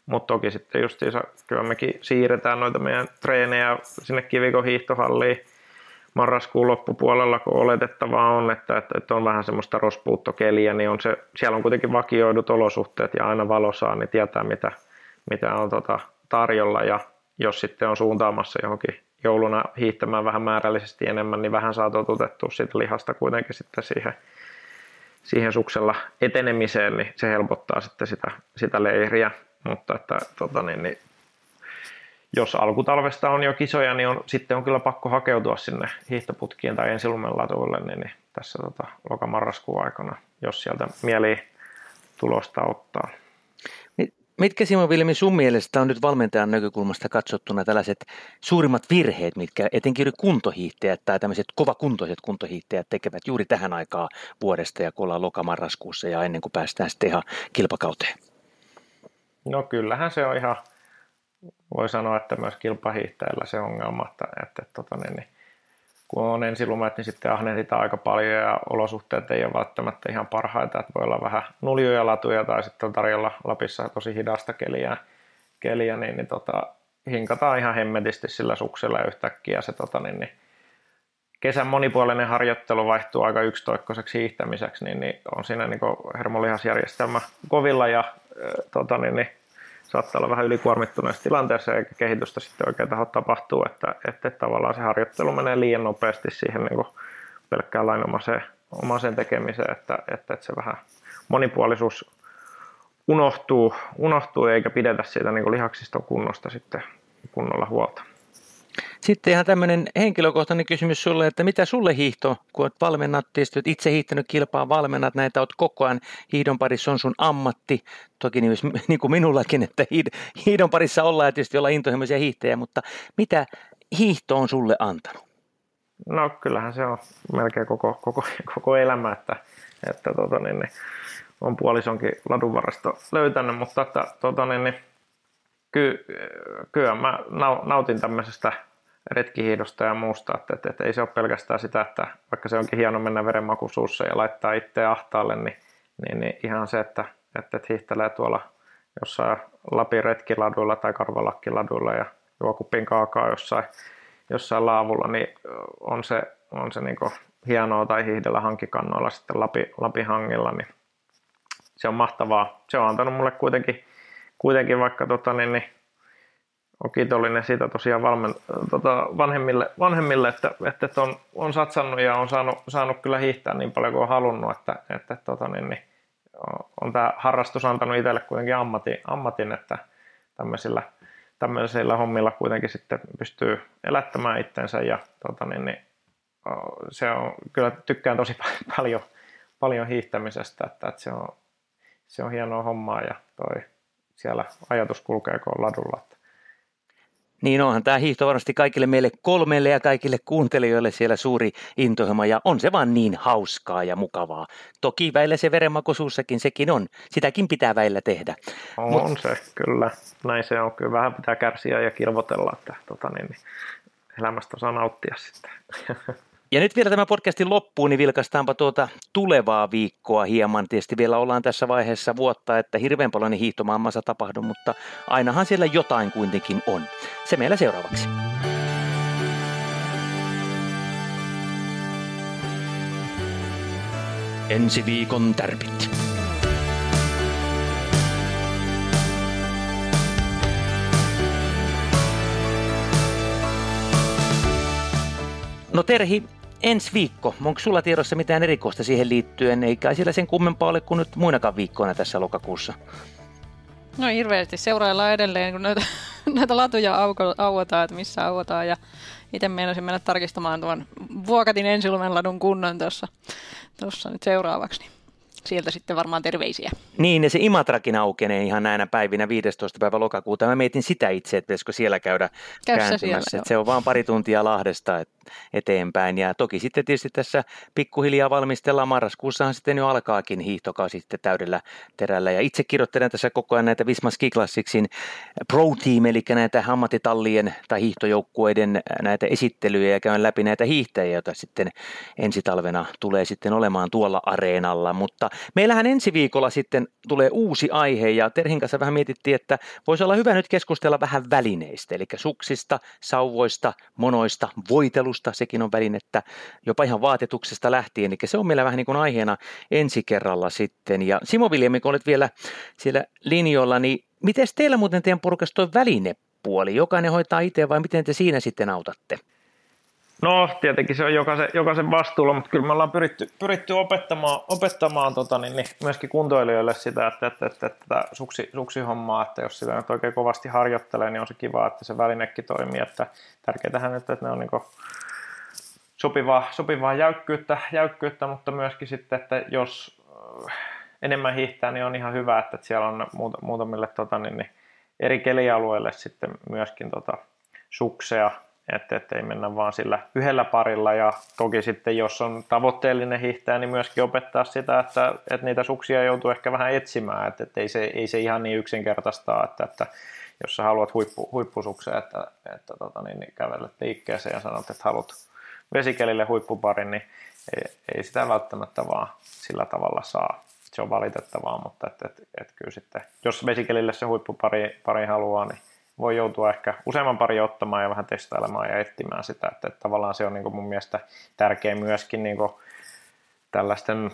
[0.05, 5.41] Mutta toki sitten justiinsa, kyllä mekin siirretään noita meidän treenejä sinne kivikon hiihtohalliin
[6.13, 11.17] marraskuun loppupuolella, kun oletettavaa on, että, että, että on vähän semmoista rospuuttokeliä, niin on se,
[11.36, 14.71] siellä on kuitenkin vakioidut olosuhteet ja aina valosaa, niin tietää mitä,
[15.29, 15.99] mitä on tota
[16.30, 16.99] tarjolla ja
[17.38, 22.78] jos sitten on suuntaamassa johonkin jouluna hiihtämään vähän määrällisesti enemmän, niin vähän saa totutettua siitä
[22.78, 24.13] lihasta kuitenkin sitten siihen,
[25.23, 29.32] siihen suksella etenemiseen, niin se helpottaa sitten sitä, sitä leiriä.
[29.63, 30.97] Mutta että, tota niin, niin,
[32.36, 36.91] jos alkutalvesta on jo kisoja, niin on, sitten on kyllä pakko hakeutua sinne hiihtoputkiin tai
[36.91, 41.43] ensilumen latuille niin, niin tässä tota, lokamarraskuun aikana, jos sieltä mieli
[42.19, 43.09] tulosta ottaa.
[44.39, 48.05] Mitkä Simo Vilmi sun mielestä on nyt valmentajan näkökulmasta katsottuna tällaiset
[48.41, 54.09] suurimmat virheet, mitkä etenkin kuntohiihtäjät tai tämmöiset kovakuntoiset kuntohiihtäjät tekevät juuri tähän aikaan
[54.41, 57.23] vuodesta ja kun ollaan lokamarraskuussa ja ennen kuin päästään sitten ihan
[57.53, 58.13] kilpakauteen?
[59.45, 60.55] No kyllähän se on ihan,
[61.77, 65.27] voi sanoa, että myös kilpahiihtäjällä se ongelma, että, että tota, niin, niin
[66.07, 70.79] kun on ensilumet, niin sitten ahnehditaan aika paljon ja olosuhteet ei ole välttämättä ihan parhaita,
[70.79, 74.97] että voi olla vähän nuljuja latuja tai sitten on tarjolla Lapissa tosi hidasta keliä,
[75.59, 76.67] keliä niin, niin tota,
[77.09, 80.31] hinkataan ihan hemmetisti sillä suksella yhtäkkiä se tota, niin, niin,
[81.39, 85.79] kesän monipuolinen harjoittelu vaihtuu aika yksitoikkoiseksi hiihtämiseksi, niin, niin on siinä niin
[86.17, 89.27] hermolihasjärjestelmä kovilla ja äh, tota, niin, niin,
[89.95, 94.81] saattaa olla vähän ylikuormittuneessa tilanteessa eikä kehitystä sitten oikein taho tapahtuu, että, että tavallaan se
[94.81, 96.87] harjoittelu menee liian nopeasti siihen niin kuin
[97.49, 100.77] pelkkään lainomaiseen omaiseen tekemiseen, että, että, että se vähän
[101.27, 102.11] monipuolisuus
[103.07, 106.83] unohtuu, unohtuu eikä pidetä siitä niin lihaksista kunnosta sitten
[107.31, 108.03] kunnolla huolta.
[109.05, 113.67] Sitten ihan tämmöinen henkilökohtainen kysymys sulle, että mitä sulle hiihto, kun olet valmennat, tietysti olet
[113.67, 115.99] itse hiihtänyt kilpaa, valmennat näitä, olet koko ajan
[116.33, 117.83] hiidon parissa, on sun ammatti,
[118.19, 119.85] toki niin, niin kuin minullakin, että
[120.45, 122.81] hiidon parissa ollaan ja tietysti ollaan intohimoisia hiihtäjiä, mutta
[123.17, 123.45] mitä
[123.97, 125.23] hiihto on sulle antanut?
[126.09, 126.97] No kyllähän se on
[127.33, 128.23] melkein koko, koko,
[128.55, 129.35] koko elämä, että,
[129.89, 130.71] että tota, niin, niin,
[131.41, 134.75] on puolisonkin ladunvarasto löytänyt, mutta että, tota, niin, niin,
[135.71, 136.05] ky,
[136.71, 137.19] kyllä mä
[137.65, 138.51] nautin tämmöisestä
[139.11, 142.79] retkihiidosta ja muusta, että, että, että ei se ole pelkästään sitä, että vaikka se onkin
[142.79, 145.55] hieno mennä verenmaku suussa ja laittaa itse ahtaalle, niin,
[146.01, 147.05] niin, niin ihan se, että,
[147.39, 148.41] että, että hiihtelee tuolla
[149.01, 149.37] jossain
[149.71, 152.05] Lapin retkiladuilla tai Karvalakkiladuilla ja
[152.43, 153.65] juo kupin kaakaa jossain,
[154.29, 155.27] jossain laavulla, niin
[155.79, 156.97] on se, on se niin
[157.47, 160.67] hienoa tai hiihdellä hankikannoilla sitten Lapi, Lapin hangilla, niin
[161.77, 162.61] se on mahtavaa.
[162.69, 163.83] Se on antanut mulle kuitenkin,
[164.37, 165.63] kuitenkin vaikka tota, niin, niin
[166.84, 168.36] on kiitollinen siitä tosiaan valmen,
[168.69, 173.71] tota, vanhemmille, vanhemmille, että, että on, on satsannut ja on saanut, saanut kyllä hiihtää niin
[173.71, 175.82] paljon kuin on halunnut, että, että tota, niin, niin,
[176.82, 179.78] on tämä harrastus antanut itselle kuitenkin ammatin, ammatin että
[180.38, 180.82] tämmöisillä,
[181.39, 185.78] tämmöisillä hommilla kuitenkin sitten pystyy elättämään itsensä ja tota, niin, niin,
[186.89, 188.38] se on, kyllä tykkään tosi
[188.78, 189.01] paljon,
[189.59, 191.28] paljon hiihtämisestä, että, että se, on,
[192.07, 193.63] se on hienoa hommaa ja toi,
[194.15, 196.01] siellä ajatus kulkee kun on ladulla.
[196.03, 196.14] Että
[197.41, 202.41] niin onhan tämä hiihto varmasti kaikille meille kolmelle ja kaikille kuuntelijoille siellä suuri intohimo ja
[202.43, 204.47] on se vaan niin hauskaa ja mukavaa.
[204.81, 208.36] Toki väillä se verenmakoisuussakin sekin on, sitäkin pitää väillä tehdä.
[208.77, 209.19] On Mut...
[209.19, 209.91] se, kyllä.
[210.23, 210.71] Näin se on.
[210.71, 213.39] Kyllä vähän pitää kärsiä ja kilvotella, että tota niin, niin
[214.19, 215.51] elämästä saa nauttia sitten.
[216.55, 220.67] Ja nyt vielä tämä podcastin loppuun, niin vilkaistaanpa tuota tulevaa viikkoa hieman.
[220.69, 224.73] Tietysti vielä ollaan tässä vaiheessa vuotta, että hirveän paljon niin hiihtomaailmassa tapahdu, mutta
[225.07, 226.81] ainahan siellä jotain kuitenkin on.
[227.25, 228.07] Se meillä seuraavaksi.
[234.49, 235.89] Ensi viikon tärpit.
[245.73, 246.23] No Terhi,
[246.66, 250.97] ensi viikko, onko sulla tiedossa mitään erikoista siihen liittyen, eikä siellä sen kummempaa ole kuin
[250.97, 252.74] nyt muinakaan viikkoina tässä lokakuussa?
[253.97, 255.82] No hirveästi seuraillaan edelleen, kun näitä,
[256.34, 258.68] näitä latuja auko, auotaan, että missä auotaan.
[258.68, 258.78] Ja
[259.34, 260.86] itse meinasin mennä tarkistamaan tuon
[261.28, 263.07] Vuokatin ensilumen ladun kunnon tuossa,
[263.80, 264.80] tuossa nyt seuraavaksi.
[264.80, 264.91] Niin
[265.45, 266.72] sieltä sitten varmaan terveisiä.
[266.97, 269.80] Niin, ja se Imatrakin aukenee ihan näinä päivinä 15.
[269.80, 270.45] päivä lokakuuta.
[270.45, 272.30] Mä mietin sitä itse, että pitäisikö siellä käydä
[272.66, 273.30] Käy kääntymässä.
[273.30, 275.14] Siellä, se on vaan pari tuntia Lahdesta, että
[275.53, 276.17] eteenpäin.
[276.17, 277.43] Ja toki sitten tietysti tässä
[277.76, 278.88] pikkuhiljaa valmistellaan.
[278.88, 281.61] Marraskuussahan sitten jo alkaakin hiihtokausi sitten täydellä
[281.97, 282.32] terällä.
[282.32, 284.86] Ja itse kirjoittelen tässä koko ajan näitä Visma Ski Classicsin
[285.47, 291.32] Pro Team, eli näitä ammattitallien tai hiihtojoukkueiden näitä esittelyjä ja käyn läpi näitä hiihtäjiä, joita
[291.34, 291.69] sitten
[292.17, 294.93] ensi talvena tulee sitten olemaan tuolla areenalla.
[294.93, 300.03] Mutta meillähän ensi viikolla sitten tulee uusi aihe ja Terhin kanssa vähän mietittiin, että voisi
[300.03, 306.24] olla hyvä nyt keskustella vähän välineistä, eli suksista, sauvoista, monoista, voitelusta, sekin on välinettä,
[306.66, 309.38] jopa ihan vaatetuksesta lähtien, eli se on meillä vähän niin kuin aiheena
[309.72, 311.01] ensi kerralla sitten.
[311.01, 312.30] Ja Simo Viljami, kun olet vielä
[312.78, 316.76] siellä linjoilla, niin miten teillä muuten teidän porukasta tuo välinepuoli?
[316.76, 319.20] Jokainen hoitaa itse vai miten te siinä sitten autatte?
[320.22, 325.13] No tietenkin se on jokaisen, jokaisen vastuulla, mutta kyllä me ollaan pyritty, pyritty opettamaan, opettamaan
[325.13, 329.59] tota, niin, niin, myöskin kuntoilijoille sitä, että, että, että, että että suksi, suksihommaa, että jos
[329.59, 332.82] sitä nyt oikein kovasti harjoittelee, niin on se kiva, että se välinekin toimii.
[332.82, 333.07] Että
[333.45, 334.49] tärkeintähän nyt, että ne on niin
[335.97, 340.01] sopivaa, sopivaa jäykkyyttä, jäykkyyttä, mutta myöskin sitten, että jos
[340.47, 340.55] äh,
[341.01, 343.07] enemmän hiihtää, niin on ihan hyvä, että siellä on
[343.41, 344.49] muutamille tota, niin, niin,
[344.99, 347.18] eri kelialueille sitten myöskin tota,
[347.70, 348.32] sukseja,
[348.74, 353.59] että, että ei mennä vaan sillä yhdellä parilla ja toki sitten jos on tavoitteellinen hiihtäjä,
[353.59, 357.68] niin myöskin opettaa sitä, että, että niitä suksia joutuu ehkä vähän etsimään, että, että ei,
[357.68, 359.88] se, ei se ihan niin yksinkertaista, että, että
[360.43, 364.84] jos sä haluat huippu, huippusuksen, että, että tota, niin, niin kävelet liikkeeseen ja sanot, että
[364.84, 365.13] haluat
[365.74, 367.03] vesikelille huippuparin, niin
[367.55, 370.45] ei, ei sitä välttämättä vaan sillä tavalla saa.
[370.63, 375.45] Se on valitettavaa, mutta että, että, että kyllä sitten, jos vesikelille se huippupari pari haluaa,
[375.45, 375.59] niin
[375.99, 380.15] voi joutua ehkä useamman pari ottamaan ja vähän testailemaan ja etsimään sitä, että, että tavallaan
[380.15, 380.99] se on niin kuin mun mielestä
[381.37, 382.51] tärkeä myöskin niin kuin
[383.51, 384.11] tällaisten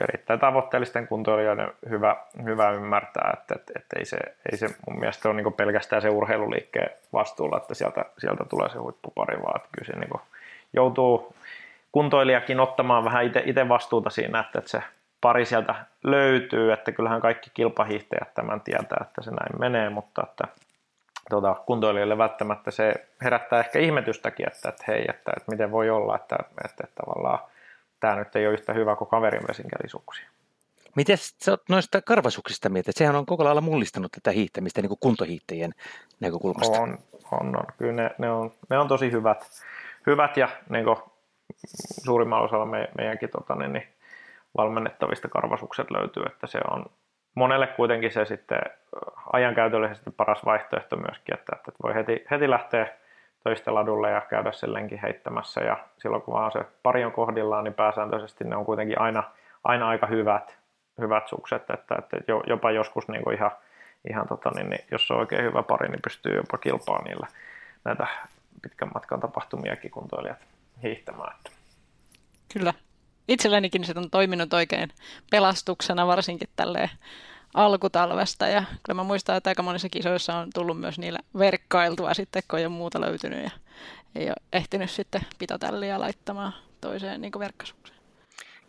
[0.00, 4.16] erittäin tavoitteellisten kuntoilijoiden hyvä, hyvä ymmärtää, että, että, että ei, se,
[4.52, 8.78] ei se mun mielestä ole niin pelkästään se urheiluliikkeen vastuulla, että sieltä, sielta tulee se
[8.78, 10.20] huippupari, vaan että kyllä se niin
[10.72, 11.34] joutuu
[11.92, 14.82] kuntoilijakin ottamaan vähän itse vastuuta siinä, että, että se
[15.20, 15.74] pari sieltä
[16.04, 20.44] löytyy, että kyllähän kaikki kilpahiihtäjät tämän tietää, että se näin menee, mutta että
[21.30, 26.16] tuota, kuntoilijoille välttämättä se herättää ehkä ihmetystäkin, että, että hei, että, että miten voi olla,
[26.16, 27.38] että, että, että tavallaan
[28.00, 30.28] tämä nyt ei ole yhtä hyvä kuin kaverin vesinkelisuksia.
[30.96, 32.92] Miten sä oot noista karvasuksista mieltä?
[32.94, 35.74] Sehän on koko lailla mullistanut tätä hiihtämistä niin kuin kuntohiihtäjien
[36.20, 36.80] näkökulmasta.
[36.80, 36.98] On,
[37.32, 37.64] on, on.
[37.78, 39.44] Kyllä ne, ne, on, ne on tosi hyvät,
[40.06, 40.96] hyvät ja niin kuin
[42.04, 43.88] suurimmalla osalla me, meidänkin tota, niin, niin,
[44.56, 46.86] valmennettavista karvasukset löytyy, että se on,
[47.38, 48.60] monelle kuitenkin se sitten
[49.32, 52.86] ajankäytöllisesti paras vaihtoehto myöskin, että, että voi heti, heti lähteä
[53.44, 55.60] töistä ladulle ja käydä sen lenkin heittämässä.
[55.60, 59.22] Ja silloin kun vaan se pari on kohdillaan, niin pääsääntöisesti ne on kuitenkin aina,
[59.64, 60.58] aina aika hyvät,
[61.00, 62.16] hyvät sukset, että, että
[62.46, 63.50] jopa joskus niin kuin ihan,
[64.10, 67.26] ihan tota, niin, niin, jos on oikein hyvä pari, niin pystyy jopa kilpaa niillä
[67.84, 68.06] näitä
[68.62, 70.38] pitkän matkan tapahtumiakin kuntoilijat
[70.82, 71.36] hiihtämään.
[72.52, 72.72] Kyllä,
[73.28, 74.92] itsellenikin se on toiminut oikein
[75.30, 76.90] pelastuksena varsinkin tälleen
[77.54, 82.42] alkutalvesta ja kyllä mä muistan, että aika monissa kisoissa on tullut myös niillä verkkailtua sitten,
[82.50, 83.50] kun ei ole muuta löytynyt ja
[84.14, 87.97] ei ole ehtinyt sitten pitotälliä laittamaan toiseen niin verkkasukseen.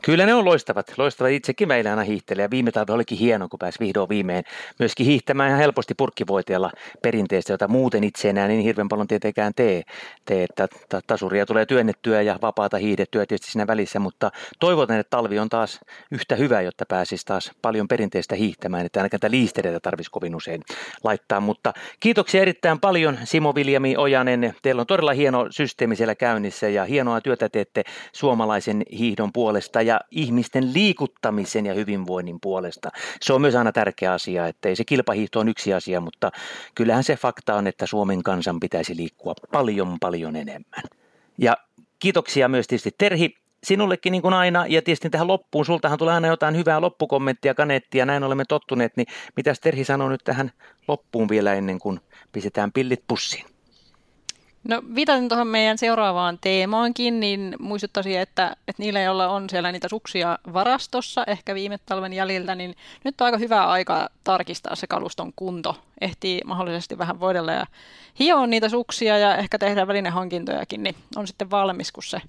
[0.04, 0.94] Kyllä ne on loistavat.
[0.98, 2.44] Loistavat itsekin meillä aina hiihtelee.
[2.44, 4.44] Ja viime talvi olikin hieno, kun pääsi vihdoin viimein
[4.80, 6.72] myöskin hiihtämään ihan helposti purkkivoiteella
[7.02, 9.84] perinteistä, jota muuten itse enää niin hirveän paljon tietenkään tee.
[10.26, 10.68] tee että
[11.08, 15.80] tasuria tulee työnnettyä ja vapaata hiihdettyä tietysti siinä välissä, mutta toivotan, että talvi on taas
[16.12, 20.62] yhtä hyvä, jotta pääsisi taas paljon perinteistä hiihtämään, että ainakaan tätä liistereitä tarvitsisi kovin usein
[21.04, 21.40] laittaa.
[21.40, 24.54] Mutta kiitoksia erittäin paljon Simo Viljami Ojanen.
[24.62, 30.02] Teillä on todella hieno systeemi siellä käynnissä ja hienoa työtä teette suomalaisen hiihdon puolesta ja
[30.12, 32.90] ihmisten liikuttamisen ja hyvinvoinnin puolesta.
[33.22, 36.32] Se on myös aina tärkeä asia, että ei se kilpahiihto on yksi asia, mutta
[36.76, 40.84] kyllähän se fakta on, että Suomen kansan pitäisi liikkua paljon paljon enemmän.
[41.38, 41.58] Ja
[42.00, 46.28] kiitoksia myös tietysti Terhi sinullekin niin kuin aina, ja tietysti tähän loppuun, sultahan tulee aina
[46.28, 50.52] jotain hyvää loppukommenttia, kaneettia, näin olemme tottuneet, niin mitä Terhi sanoo nyt tähän
[50.88, 52.00] loppuun vielä ennen kuin
[52.32, 53.59] pistetään pillit pussiin?
[54.70, 59.88] No viitaten tuohon meidän seuraavaan teemaankin, niin muistuttaisin, että, että niillä, joilla on siellä niitä
[59.90, 65.34] suksia varastossa, ehkä viime talven jäljiltä, niin nyt on aika hyvä aika tarkistaa se kaluston
[65.36, 65.78] kunto.
[66.02, 67.66] Ehtii mahdollisesti vähän voidella ja
[68.20, 72.22] hioa niitä suksia ja ehkä tehdä välinehankintojakin, niin on sitten valmis, kun se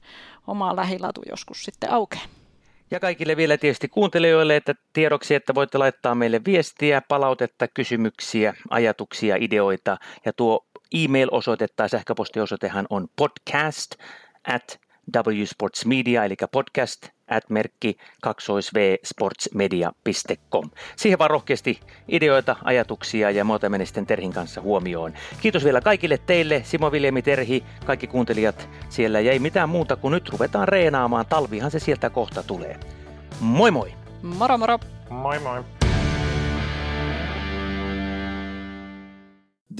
[0.47, 2.24] oma lähilatu joskus sitten aukeaa.
[2.91, 9.36] Ja kaikille vielä tietysti kuuntelijoille, että tiedoksi, että voitte laittaa meille viestiä, palautetta, kysymyksiä, ajatuksia,
[9.41, 9.97] ideoita.
[10.24, 13.95] Ja tuo e-mail-osoite tai sähköpostiosoitehan on podcast
[14.49, 14.80] at
[15.16, 20.70] W Sports Media, eli podcast at merkki kaksoisvsportsmedia.com.
[20.97, 25.12] Siihen vaan rohkeasti ideoita, ajatuksia ja muuta meni sitten Terhin kanssa huomioon.
[25.41, 29.20] Kiitos vielä kaikille teille, Simo Viljemi Terhi, kaikki kuuntelijat siellä.
[29.20, 32.80] Ja ei mitään muuta kuin nyt ruvetaan reenaamaan, talvihan se sieltä kohta tulee.
[33.41, 33.95] Moi moi!
[34.22, 34.78] Moro moro!
[35.11, 35.80] Moi moi!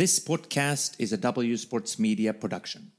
[0.01, 2.93] This podcast is a W Sports Media production.